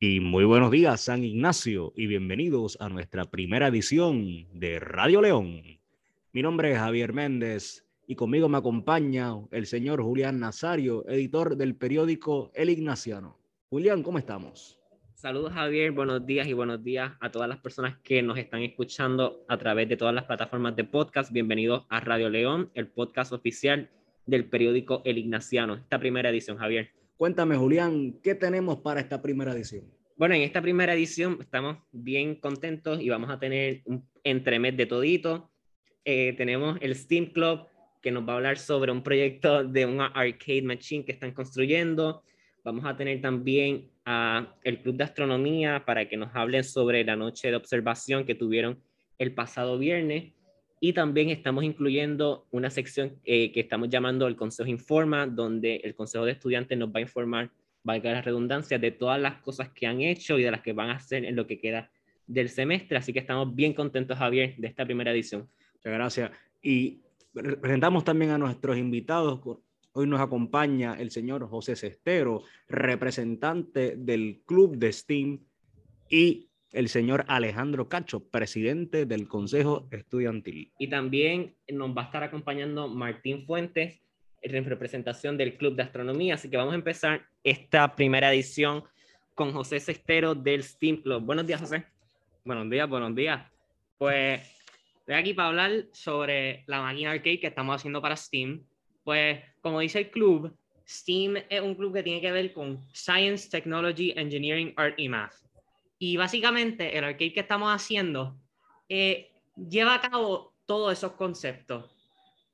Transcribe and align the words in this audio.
Y 0.00 0.20
muy 0.20 0.44
buenos 0.44 0.70
días, 0.70 1.00
San 1.00 1.24
Ignacio, 1.24 1.92
y 1.96 2.06
bienvenidos 2.06 2.76
a 2.80 2.88
nuestra 2.88 3.24
primera 3.24 3.66
edición 3.66 4.46
de 4.52 4.78
Radio 4.78 5.20
León. 5.20 5.60
Mi 6.32 6.40
nombre 6.40 6.70
es 6.70 6.78
Javier 6.78 7.12
Méndez 7.12 7.84
y 8.06 8.14
conmigo 8.14 8.48
me 8.48 8.58
acompaña 8.58 9.32
el 9.50 9.66
señor 9.66 10.00
Julián 10.00 10.38
Nazario, 10.38 11.04
editor 11.08 11.56
del 11.56 11.74
periódico 11.74 12.52
El 12.54 12.70
Ignaciano. 12.70 13.40
Julián, 13.70 14.04
¿cómo 14.04 14.18
estamos? 14.18 14.78
Saludos 15.14 15.52
Javier, 15.52 15.90
buenos 15.90 16.24
días 16.24 16.46
y 16.46 16.52
buenos 16.52 16.84
días 16.84 17.14
a 17.18 17.32
todas 17.32 17.48
las 17.48 17.58
personas 17.58 17.98
que 18.04 18.22
nos 18.22 18.38
están 18.38 18.62
escuchando 18.62 19.44
a 19.48 19.58
través 19.58 19.88
de 19.88 19.96
todas 19.96 20.14
las 20.14 20.26
plataformas 20.26 20.76
de 20.76 20.84
podcast. 20.84 21.32
Bienvenidos 21.32 21.86
a 21.88 21.98
Radio 21.98 22.30
León, 22.30 22.70
el 22.74 22.86
podcast 22.86 23.32
oficial 23.32 23.90
del 24.26 24.44
periódico 24.44 25.02
El 25.04 25.18
Ignaciano, 25.18 25.74
esta 25.74 25.98
primera 25.98 26.30
edición, 26.30 26.56
Javier. 26.56 26.92
Cuéntame, 27.18 27.56
Julián, 27.56 28.20
¿qué 28.22 28.36
tenemos 28.36 28.78
para 28.78 29.00
esta 29.00 29.20
primera 29.20 29.50
edición? 29.52 29.82
Bueno, 30.16 30.36
en 30.36 30.42
esta 30.42 30.62
primera 30.62 30.94
edición 30.94 31.38
estamos 31.40 31.78
bien 31.90 32.36
contentos 32.36 33.00
y 33.00 33.08
vamos 33.08 33.28
a 33.28 33.40
tener 33.40 33.82
un 33.86 34.08
entremés 34.22 34.76
de 34.76 34.86
todito. 34.86 35.50
Eh, 36.04 36.34
tenemos 36.34 36.78
el 36.80 36.94
Steam 36.94 37.32
Club 37.32 37.66
que 38.00 38.12
nos 38.12 38.22
va 38.22 38.34
a 38.34 38.36
hablar 38.36 38.56
sobre 38.56 38.92
un 38.92 39.02
proyecto 39.02 39.64
de 39.64 39.84
una 39.84 40.06
arcade 40.06 40.62
machine 40.62 41.04
que 41.04 41.10
están 41.10 41.32
construyendo. 41.32 42.22
Vamos 42.62 42.84
a 42.84 42.96
tener 42.96 43.20
también 43.20 43.90
a 44.04 44.54
el 44.62 44.80
Club 44.80 44.94
de 44.94 45.02
Astronomía 45.02 45.82
para 45.84 46.08
que 46.08 46.16
nos 46.16 46.32
hablen 46.36 46.62
sobre 46.62 47.02
la 47.02 47.16
noche 47.16 47.50
de 47.50 47.56
observación 47.56 48.26
que 48.26 48.36
tuvieron 48.36 48.80
el 49.18 49.34
pasado 49.34 49.76
viernes. 49.76 50.34
Y 50.80 50.92
también 50.92 51.30
estamos 51.30 51.64
incluyendo 51.64 52.46
una 52.50 52.70
sección 52.70 53.18
eh, 53.24 53.50
que 53.52 53.60
estamos 53.60 53.88
llamando 53.88 54.26
el 54.26 54.36
Consejo 54.36 54.68
Informa, 54.68 55.26
donde 55.26 55.76
el 55.76 55.94
Consejo 55.94 56.24
de 56.24 56.32
Estudiantes 56.32 56.78
nos 56.78 56.90
va 56.90 56.98
a 56.98 57.00
informar, 57.00 57.50
valga 57.82 58.12
la 58.12 58.22
redundancia, 58.22 58.78
de 58.78 58.92
todas 58.92 59.20
las 59.20 59.40
cosas 59.40 59.70
que 59.70 59.86
han 59.86 60.00
hecho 60.00 60.38
y 60.38 60.42
de 60.42 60.50
las 60.50 60.60
que 60.60 60.72
van 60.72 60.90
a 60.90 60.96
hacer 60.96 61.24
en 61.24 61.34
lo 61.34 61.46
que 61.46 61.58
queda 61.58 61.90
del 62.26 62.48
semestre. 62.48 62.98
Así 62.98 63.12
que 63.12 63.18
estamos 63.18 63.54
bien 63.54 63.74
contentos, 63.74 64.18
Javier, 64.18 64.54
de 64.56 64.68
esta 64.68 64.84
primera 64.84 65.10
edición. 65.10 65.48
Muchas 65.74 65.92
gracias. 65.92 66.30
Y 66.62 67.00
presentamos 67.32 68.04
también 68.04 68.30
a 68.30 68.38
nuestros 68.38 68.76
invitados. 68.76 69.40
Hoy 69.92 70.06
nos 70.06 70.20
acompaña 70.20 70.94
el 70.94 71.10
señor 71.10 71.48
José 71.48 71.74
Cestero, 71.74 72.42
representante 72.68 73.96
del 73.96 74.42
Club 74.46 74.76
de 74.76 74.92
STEAM 74.92 75.40
y 76.08 76.47
el 76.72 76.88
señor 76.88 77.24
Alejandro 77.28 77.88
Cacho, 77.88 78.28
presidente 78.28 79.06
del 79.06 79.28
Consejo 79.28 79.88
Estudiantil. 79.90 80.72
Y 80.78 80.88
también 80.88 81.54
nos 81.68 81.96
va 81.96 82.02
a 82.02 82.04
estar 82.06 82.22
acompañando 82.22 82.88
Martín 82.88 83.46
Fuentes, 83.46 84.00
en 84.42 84.64
representación 84.64 85.36
del 85.36 85.56
Club 85.56 85.74
de 85.74 85.82
Astronomía. 85.82 86.34
Así 86.34 86.48
que 86.48 86.56
vamos 86.56 86.72
a 86.72 86.76
empezar 86.76 87.26
esta 87.42 87.94
primera 87.94 88.32
edición 88.32 88.84
con 89.34 89.52
José 89.52 89.80
Cestero 89.80 90.34
del 90.34 90.62
Steam 90.62 90.98
Club. 90.98 91.22
Buenos 91.22 91.46
días, 91.46 91.60
José. 91.60 91.84
Buenos 92.44 92.70
días, 92.70 92.88
buenos 92.88 93.14
días. 93.14 93.50
Pues 93.98 94.40
estoy 95.00 95.14
aquí 95.14 95.34
para 95.34 95.48
hablar 95.48 95.86
sobre 95.92 96.64
la 96.66 96.80
máquina 96.80 97.10
arcade 97.10 97.40
que 97.40 97.46
estamos 97.48 97.76
haciendo 97.76 98.00
para 98.00 98.16
Steam. 98.16 98.64
Pues, 99.04 99.40
como 99.60 99.80
dice 99.80 100.00
el 100.00 100.10
club, 100.10 100.54
Steam 100.86 101.36
es 101.48 101.60
un 101.60 101.74
club 101.74 101.94
que 101.94 102.02
tiene 102.02 102.20
que 102.20 102.32
ver 102.32 102.52
con 102.52 102.80
Science, 102.92 103.48
Technology, 103.50 104.12
Engineering, 104.16 104.72
Art 104.76 104.94
y 104.98 105.08
Math. 105.08 105.34
Y 105.98 106.16
básicamente 106.16 106.96
el 106.96 107.04
arcade 107.04 107.32
que 107.32 107.40
estamos 107.40 107.74
haciendo 107.74 108.40
eh, 108.88 109.32
lleva 109.56 109.94
a 109.94 110.00
cabo 110.00 110.54
todos 110.66 110.92
esos 110.92 111.12
conceptos. 111.12 111.94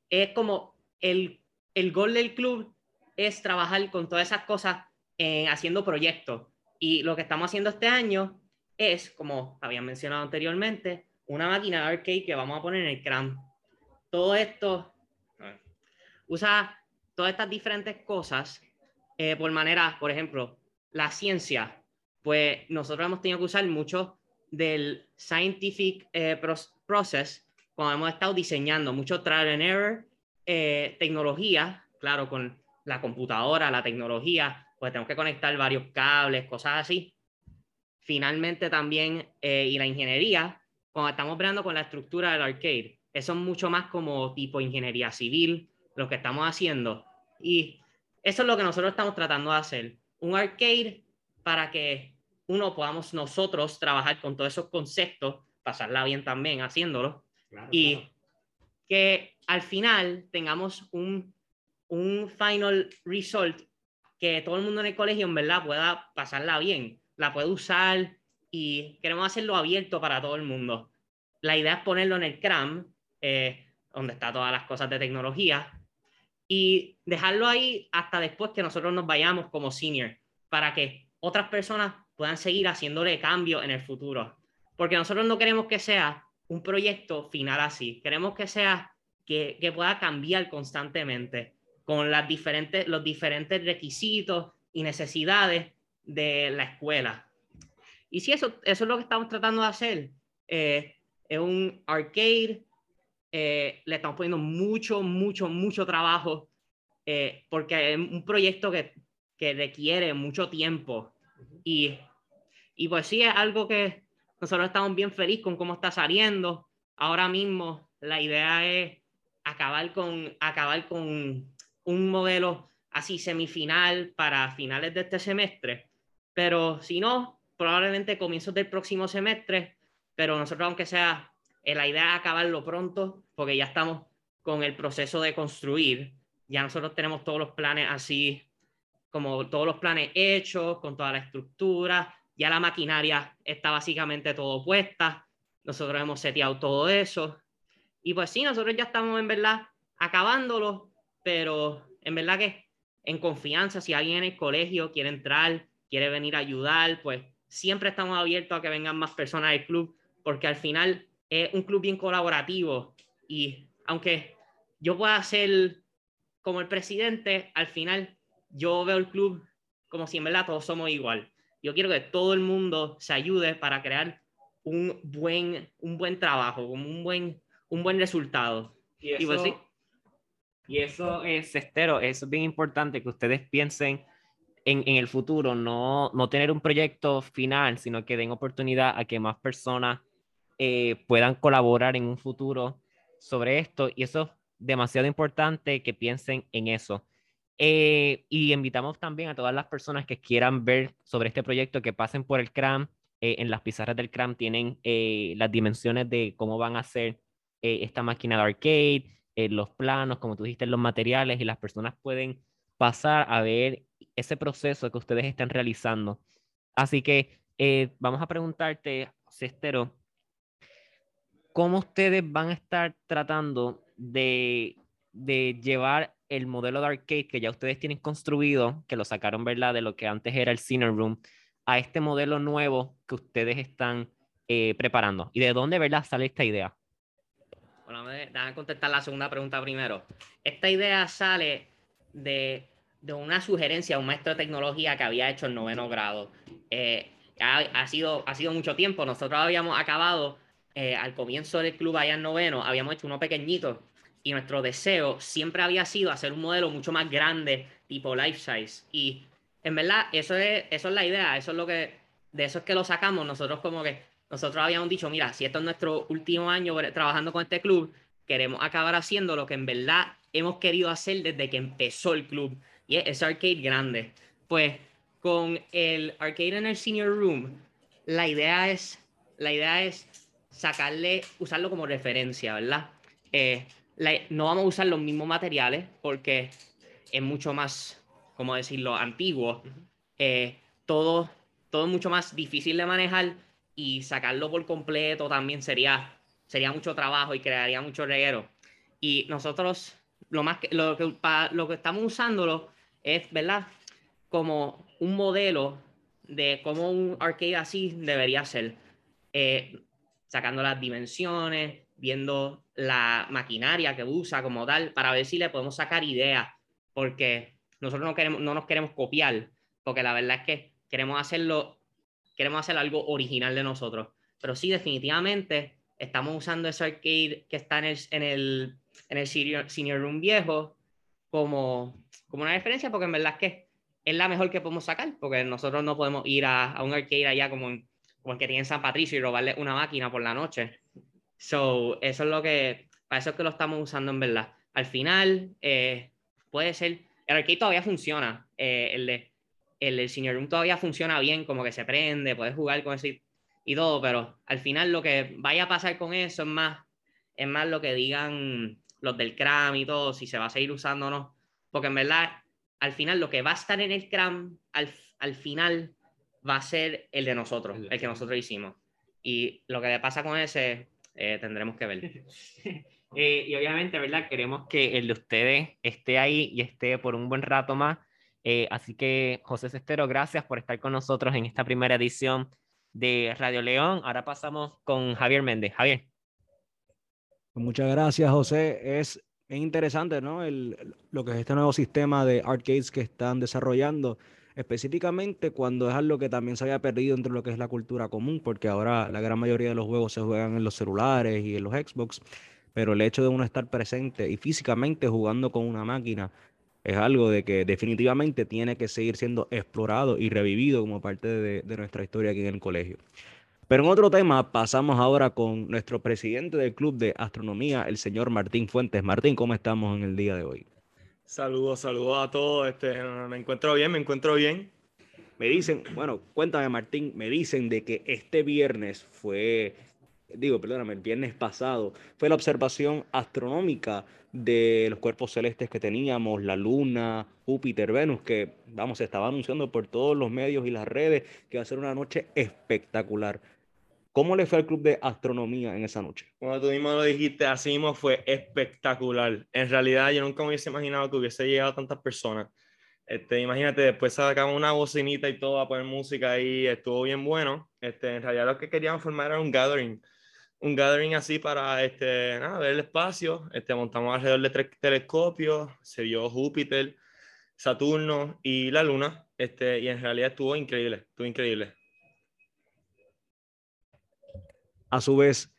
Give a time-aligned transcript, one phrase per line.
[0.08, 1.40] Es como el,
[1.74, 2.74] el gol del club
[3.16, 4.84] es trabajar con todas esas cosas
[5.48, 6.42] haciendo proyectos.
[6.78, 8.40] Y lo que estamos haciendo este año
[8.76, 13.02] es, como habían mencionado anteriormente, una máquina de arcade que vamos a poner en el
[13.02, 13.38] CRAM.
[14.10, 14.92] Todo esto
[16.26, 16.78] usa
[17.14, 18.60] todas estas diferentes cosas
[19.18, 20.58] eh, por manera, por ejemplo,
[20.90, 21.82] la ciencia
[22.24, 24.18] pues nosotros hemos tenido que usar mucho
[24.50, 26.40] del scientific eh,
[26.86, 30.08] process cuando hemos estado diseñando, mucho trial and error,
[30.46, 36.80] eh, tecnología, claro, con la computadora, la tecnología, pues tenemos que conectar varios cables, cosas
[36.80, 37.14] así.
[38.00, 40.62] Finalmente también, eh, y la ingeniería,
[40.92, 45.10] cuando estamos operando con la estructura del arcade, eso es mucho más como tipo ingeniería
[45.10, 47.04] civil, lo que estamos haciendo.
[47.40, 47.80] Y
[48.22, 49.98] eso es lo que nosotros estamos tratando de hacer.
[50.20, 51.04] Un arcade
[51.42, 52.13] para que
[52.46, 57.24] uno, podamos nosotros trabajar con todos esos conceptos, pasarla bien también haciéndolo,
[57.70, 58.08] y
[58.88, 61.34] que al final tengamos un,
[61.88, 63.62] un final result
[64.18, 68.16] que todo el mundo en el colegio en verdad pueda pasarla bien, la pueda usar
[68.50, 70.90] y queremos hacerlo abierto para todo el mundo.
[71.40, 75.80] La idea es ponerlo en el CRAM, eh, donde está todas las cosas de tecnología,
[76.48, 80.16] y dejarlo ahí hasta después que nosotros nos vayamos como senior,
[80.48, 84.36] para que otras personas puedan seguir haciéndole cambios en el futuro.
[84.76, 88.92] Porque nosotros no queremos que sea un proyecto final así, queremos que sea
[89.24, 91.54] que, que pueda cambiar constantemente
[91.84, 95.72] con las diferentes, los diferentes requisitos y necesidades
[96.04, 97.28] de la escuela.
[98.10, 100.10] Y si eso, eso es lo que estamos tratando de hacer.
[100.48, 100.96] Eh,
[101.28, 102.64] es un arcade,
[103.32, 106.48] eh, le estamos poniendo mucho, mucho, mucho trabajo,
[107.06, 108.94] eh, porque es un proyecto que,
[109.36, 111.13] que requiere mucho tiempo
[111.64, 111.98] y,
[112.76, 114.04] y pues sí, es algo que
[114.40, 116.68] nosotros estamos bien felices con cómo está saliendo.
[116.96, 118.98] Ahora mismo la idea es
[119.42, 121.50] acabar con, acabar con
[121.84, 125.90] un modelo así semifinal para finales de este semestre.
[126.34, 129.78] Pero si no, probablemente comienzos del próximo semestre.
[130.14, 131.32] Pero nosotros, aunque sea,
[131.62, 134.02] eh, la idea es acabarlo pronto, porque ya estamos
[134.42, 136.12] con el proceso de construir.
[136.48, 138.42] Ya nosotros tenemos todos los planes así
[139.14, 144.64] como todos los planes hechos, con toda la estructura, ya la maquinaria está básicamente todo
[144.64, 145.24] puesta,
[145.62, 147.38] nosotros hemos seteado todo eso,
[148.02, 149.68] y pues sí, nosotros ya estamos en verdad
[149.98, 150.90] acabándolo,
[151.22, 152.68] pero en verdad que
[153.04, 157.90] en confianza, si alguien en el colegio quiere entrar, quiere venir a ayudar, pues siempre
[157.90, 161.82] estamos abiertos a que vengan más personas del club, porque al final es un club
[161.82, 162.96] bien colaborativo
[163.28, 164.34] y aunque
[164.80, 165.84] yo pueda ser
[166.42, 168.18] como el presidente, al final
[168.54, 169.44] yo veo el club
[169.88, 171.30] como si en verdad todos somos igual.
[171.62, 174.20] Yo quiero que todo el mundo se ayude para crear
[174.62, 178.76] un buen, un buen trabajo, un buen, un buen resultado.
[178.98, 179.60] Y pues eso,
[180.66, 184.04] y, eso es, Estero, eso es bien importante que ustedes piensen
[184.64, 189.04] en, en, el futuro no, no tener un proyecto final, sino que den oportunidad a
[189.04, 190.00] que más personas
[190.58, 192.80] eh, puedan colaborar en un futuro
[193.20, 193.90] sobre esto.
[193.94, 197.04] Y eso es demasiado importante que piensen en eso.
[197.58, 201.92] Eh, y invitamos también a todas las personas que quieran ver sobre este proyecto que
[201.92, 202.88] pasen por el CRAM.
[203.20, 204.78] Eh, en las pizarras del CRAM tienen
[205.38, 207.20] las dimensiones de cómo van a hacer
[207.62, 209.04] esta máquina de arcade,
[209.48, 212.42] los planos, como tú dijiste, los materiales, y las personas pueden
[212.76, 213.84] pasar a ver
[214.16, 216.20] ese proceso que ustedes están realizando.
[216.74, 217.40] Así que
[217.98, 219.90] vamos a preguntarte, Cestero,
[221.54, 224.76] ¿cómo ustedes van a estar tratando de,
[225.12, 229.74] de, llevar el modelo de arcade que ya ustedes tienen construido, que lo sacaron, ¿verdad?,
[229.74, 231.20] de lo que antes era el Cine Room,
[231.66, 234.10] a este modelo nuevo que ustedes están
[234.48, 235.30] eh, preparando?
[235.32, 236.74] ¿Y de dónde, verdad, sale esta idea?
[237.86, 240.02] Bueno, déjame contestar la segunda pregunta primero.
[240.42, 241.68] Esta idea sale
[242.12, 242.68] de,
[243.00, 246.32] de una sugerencia a un maestro de tecnología que había hecho el noveno grado.
[246.70, 247.10] Eh,
[247.40, 249.04] ha, sido, ha sido mucho tiempo.
[249.04, 250.38] Nosotros habíamos acabado
[250.74, 253.82] eh, al comienzo del club allá en noveno, habíamos hecho uno pequeñito
[254.24, 258.82] y nuestro deseo siempre había sido hacer un modelo mucho más grande, tipo life size.
[258.90, 259.22] Y
[259.62, 261.94] en verdad, eso es, eso es la idea, eso es lo que,
[262.32, 263.26] de eso es que lo sacamos.
[263.26, 267.42] Nosotros como que, nosotros habíamos dicho, mira, si esto es nuestro último año trabajando con
[267.42, 267.92] este club,
[268.26, 272.56] queremos acabar haciendo lo que en verdad hemos querido hacer desde que empezó el club,
[272.86, 274.12] y es ese arcade grande.
[274.48, 274.78] Pues
[275.20, 277.60] con el arcade en el senior room,
[278.06, 278.98] la idea es,
[279.36, 280.08] la idea es
[280.50, 282.90] sacarle, usarlo como referencia, ¿verdad?
[283.32, 283.66] Eh,
[284.30, 286.50] no vamos a usar los mismos materiales porque
[287.12, 288.02] es mucho más,
[288.36, 289.62] como decirlo, antiguo.
[290.18, 291.30] Eh, todo,
[291.70, 293.34] todo es mucho más difícil de manejar
[293.76, 298.48] y sacarlo por completo también sería, sería mucho trabajo y crearía mucho reguero.
[299.00, 299.96] Y nosotros,
[300.30, 301.14] lo, más que, lo, que,
[301.52, 302.70] lo que estamos usándolo
[303.02, 303.66] es, ¿verdad?
[304.28, 305.78] Como un modelo
[306.22, 308.76] de cómo un arcade así debería ser.
[309.32, 309.80] Eh,
[310.28, 315.76] sacando las dimensiones, viendo la maquinaria que usa como tal, para ver si le podemos
[315.76, 316.48] sacar ideas,
[316.92, 319.50] porque nosotros no, queremos, no nos queremos copiar,
[319.82, 321.80] porque la verdad es que queremos hacerlo,
[322.36, 324.08] queremos hacer algo original de nosotros.
[324.40, 329.26] Pero sí, definitivamente, estamos usando ese arcade que está en el, en el, en el
[329.26, 330.76] senior, Room viejo
[331.30, 333.68] como, como una referencia, porque en verdad es que
[334.04, 337.26] es la mejor que podemos sacar, porque nosotros no podemos ir a, a un arcade
[337.26, 337.88] allá como en
[338.24, 340.80] como el que tiene en San Patricio y robarle una máquina por la noche.
[341.36, 344.52] So, eso es lo que, para eso es que lo estamos usando en verdad.
[344.72, 346.10] Al final, eh,
[346.50, 349.32] puede ser, el arcade todavía funciona, eh, el, de,
[349.80, 353.06] el del Senior Room todavía funciona bien, como que se prende, puedes jugar con eso
[353.06, 356.84] y, todo, pero al final lo que vaya a pasar con eso es más,
[357.36, 360.70] es más lo que digan los del CRAM y todo, si se va a seguir
[360.70, 361.34] usando o no.
[361.70, 362.30] Porque en verdad,
[362.80, 365.94] al final lo que va a estar en el CRAM, al, al final,
[366.48, 368.74] va a ser el de nosotros, el que nosotros hicimos.
[369.22, 372.24] Y lo que le pasa con ese, eh, tendremos que ver.
[373.16, 374.28] Eh, y obviamente, ¿verdad?
[374.28, 377.98] Queremos que el de ustedes esté ahí y esté por un buen rato más.
[378.42, 382.50] Eh, así que, José Cestero, gracias por estar con nosotros en esta primera edición
[382.92, 384.00] de Radio León.
[384.02, 385.72] Ahora pasamos con Javier Méndez.
[385.74, 386.08] Javier.
[387.54, 388.98] Muchas gracias, José.
[388.98, 390.42] Es, interesante, ¿no?
[390.42, 394.18] El, lo que es este nuevo sistema de arcades que están desarrollando
[394.54, 398.08] específicamente cuando es algo que también se había perdido entre lo que es la cultura
[398.08, 401.56] común, porque ahora la gran mayoría de los juegos se juegan en los celulares y
[401.56, 402.20] en los Xbox,
[402.72, 406.30] pero el hecho de uno estar presente y físicamente jugando con una máquina
[406.84, 411.62] es algo de que definitivamente tiene que seguir siendo explorado y revivido como parte de,
[411.62, 412.98] de nuestra historia aquí en el colegio.
[413.66, 418.28] Pero en otro tema, pasamos ahora con nuestro presidente del Club de Astronomía, el señor
[418.28, 419.02] Martín Fuentes.
[419.02, 420.66] Martín, ¿cómo estamos en el día de hoy?
[421.24, 422.68] Saludos, saludos a todos.
[422.68, 424.70] Este, me encuentro bien, me encuentro bien.
[425.38, 429.74] Me dicen, bueno, cuéntame Martín, me dicen de que este viernes fue,
[430.32, 436.42] digo, perdóname, el viernes pasado fue la observación astronómica de los cuerpos celestes que teníamos,
[436.42, 440.86] la Luna, Júpiter, Venus, que, vamos, se estaba anunciando por todos los medios y las
[440.86, 443.40] redes que va a ser una noche espectacular.
[444.14, 446.32] ¿Cómo le fue al club de astronomía en esa noche?
[446.38, 449.44] Como tú mismo lo dijiste, así mismo fue espectacular.
[449.52, 452.46] En realidad, yo nunca me hubiese imaginado que hubiese llegado tantas personas.
[453.06, 457.68] Este, imagínate, después sacamos una bocinita y todo a poner música ahí, estuvo bien bueno.
[457.80, 460.00] Este, en realidad, lo que queríamos formar era un gathering,
[460.60, 463.50] un gathering así para este, nada, ver el espacio.
[463.52, 466.94] Este, montamos alrededor de tres telescopios, se vio Júpiter,
[467.56, 469.26] Saturno y la Luna.
[469.36, 471.74] Este, y en realidad estuvo increíble, estuvo increíble
[474.94, 475.52] a su vez,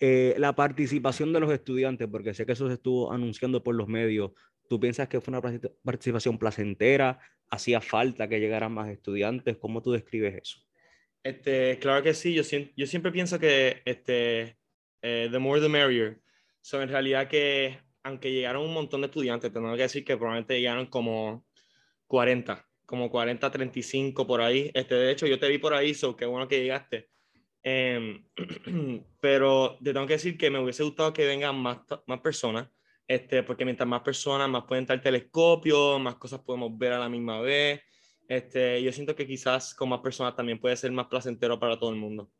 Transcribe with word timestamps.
eh, 0.00 0.34
la 0.38 0.54
participación 0.54 1.32
de 1.32 1.40
los 1.40 1.52
estudiantes, 1.52 2.08
porque 2.08 2.34
sé 2.34 2.46
que 2.46 2.52
eso 2.52 2.68
se 2.68 2.74
estuvo 2.74 3.12
anunciando 3.12 3.62
por 3.62 3.74
los 3.74 3.88
medios, 3.88 4.32
¿Tú 4.68 4.78
piensas 4.78 5.08
que 5.08 5.20
fue 5.20 5.32
una 5.32 5.60
participación 5.82 6.38
placentera? 6.38 7.18
¿Hacía 7.50 7.80
falta 7.80 8.28
que 8.28 8.38
llegaran 8.38 8.72
más 8.72 8.90
estudiantes? 8.90 9.56
¿Cómo 9.56 9.82
tú 9.82 9.92
describes 9.92 10.34
eso? 10.42 10.58
Este, 11.22 11.78
claro 11.78 12.02
que 12.02 12.12
sí, 12.14 12.34
yo, 12.34 12.42
yo 12.76 12.86
siempre 12.86 13.10
pienso 13.10 13.38
que 13.38 13.80
este, 13.86 14.58
eh, 15.00 15.28
the 15.30 15.38
more 15.38 15.60
the 15.60 15.68
merrier. 15.68 16.20
So, 16.60 16.82
en 16.82 16.90
realidad 16.90 17.28
que 17.28 17.78
aunque 18.02 18.30
llegaron 18.30 18.64
un 18.64 18.74
montón 18.74 19.00
de 19.00 19.06
estudiantes, 19.06 19.52
tengo 19.52 19.74
que 19.74 19.82
decir 19.82 20.04
que 20.04 20.16
probablemente 20.16 20.60
llegaron 20.60 20.86
como 20.86 21.46
40, 22.06 22.66
como 22.84 23.10
40, 23.10 23.50
35 23.50 24.26
por 24.26 24.42
ahí. 24.42 24.70
Este, 24.74 24.94
de 24.94 25.10
hecho, 25.10 25.26
yo 25.26 25.38
te 25.38 25.48
vi 25.48 25.58
por 25.58 25.74
ahí, 25.74 25.94
so 25.94 26.14
qué 26.14 26.26
bueno 26.26 26.46
que 26.46 26.60
llegaste. 26.60 27.08
Em, 27.62 28.24
pero 29.20 29.78
te 29.82 29.92
tengo 29.92 30.06
que 30.06 30.14
decir 30.14 30.38
que 30.38 30.50
me 30.50 30.58
hubiese 30.58 30.82
gustado 30.84 31.12
que 31.12 31.26
vengan 31.26 31.56
más, 31.56 31.78
más 32.06 32.20
personas, 32.20 32.68
este, 33.06 33.42
porque 33.42 33.64
mientras 33.64 33.88
más 33.88 34.02
personas, 34.02 34.48
más 34.48 34.64
pueden 34.64 34.84
estar 34.84 35.00
telescopios, 35.00 36.00
más 36.00 36.16
cosas 36.16 36.40
podemos 36.40 36.76
ver 36.76 36.92
a 36.92 36.98
la 36.98 37.08
misma 37.08 37.40
vez. 37.40 37.80
Este, 38.28 38.82
yo 38.82 38.92
siento 38.92 39.16
que 39.16 39.26
quizás 39.26 39.74
con 39.74 39.88
más 39.88 40.00
personas 40.00 40.36
también 40.36 40.60
puede 40.60 40.76
ser 40.76 40.92
más 40.92 41.06
placentero 41.06 41.58
para 41.58 41.78
todo 41.78 41.90
el 41.90 41.96
mundo. 41.96 42.30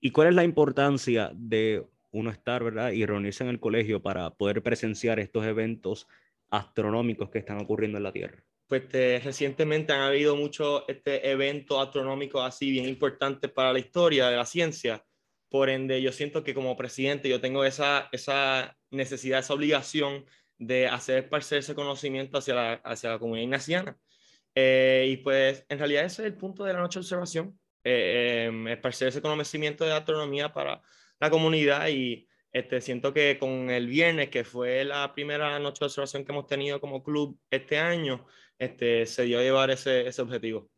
¿Y 0.00 0.10
cuál 0.10 0.28
es 0.28 0.34
la 0.34 0.44
importancia 0.44 1.30
de 1.34 1.86
uno 2.10 2.30
estar, 2.30 2.64
¿verdad? 2.64 2.90
Y 2.90 3.06
reunirse 3.06 3.44
en 3.44 3.50
el 3.50 3.60
colegio 3.60 4.02
para 4.02 4.30
poder 4.30 4.62
presenciar 4.62 5.20
estos 5.20 5.44
eventos 5.46 6.08
astronómicos 6.50 7.30
que 7.30 7.38
están 7.38 7.60
ocurriendo 7.60 7.98
en 7.98 8.04
la 8.04 8.12
Tierra? 8.12 8.42
Pues 8.70 8.84
recientemente 9.24 9.92
han 9.92 10.02
habido 10.02 10.36
muchos 10.36 10.84
este, 10.86 11.28
eventos 11.28 11.84
astronómicos 11.84 12.46
así 12.46 12.70
bien 12.70 12.88
importantes 12.88 13.50
para 13.50 13.72
la 13.72 13.80
historia 13.80 14.30
de 14.30 14.36
la 14.36 14.46
ciencia. 14.46 15.04
Por 15.48 15.68
ende, 15.70 16.00
yo 16.00 16.12
siento 16.12 16.44
que 16.44 16.54
como 16.54 16.76
presidente 16.76 17.28
yo 17.28 17.40
tengo 17.40 17.64
esa, 17.64 18.08
esa 18.12 18.78
necesidad, 18.92 19.40
esa 19.40 19.54
obligación 19.54 20.24
de 20.56 20.86
hacer 20.86 21.24
esparcer 21.24 21.58
ese 21.58 21.74
conocimiento 21.74 22.38
hacia 22.38 22.54
la, 22.54 22.72
hacia 22.74 23.10
la 23.10 23.18
comunidad 23.18 23.42
ignaciana. 23.42 23.98
Eh, 24.54 25.08
y 25.08 25.16
pues 25.16 25.66
en 25.68 25.78
realidad 25.80 26.04
ese 26.04 26.22
es 26.22 26.26
el 26.26 26.36
punto 26.36 26.62
de 26.62 26.72
la 26.72 26.78
noche 26.78 27.00
de 27.00 27.02
observación, 27.02 27.58
eh, 27.82 28.44
em, 28.46 28.68
esparcer 28.68 29.08
ese 29.08 29.20
conocimiento 29.20 29.84
de 29.84 29.94
astronomía 29.94 30.52
para 30.52 30.80
la 31.18 31.28
comunidad 31.28 31.88
y 31.88 32.28
este, 32.52 32.80
siento 32.80 33.12
que 33.12 33.36
con 33.36 33.68
el 33.68 33.88
viernes, 33.88 34.28
que 34.28 34.44
fue 34.44 34.84
la 34.84 35.12
primera 35.12 35.58
noche 35.58 35.80
de 35.80 35.86
observación 35.86 36.24
que 36.24 36.30
hemos 36.30 36.46
tenido 36.46 36.80
como 36.80 37.02
club 37.02 37.36
este 37.50 37.76
año, 37.76 38.26
este, 38.60 39.06
se 39.06 39.24
dio 39.24 39.40
a 39.40 39.42
llevar 39.42 39.70
ese, 39.70 40.06
ese 40.06 40.22
objetivo. 40.22 40.70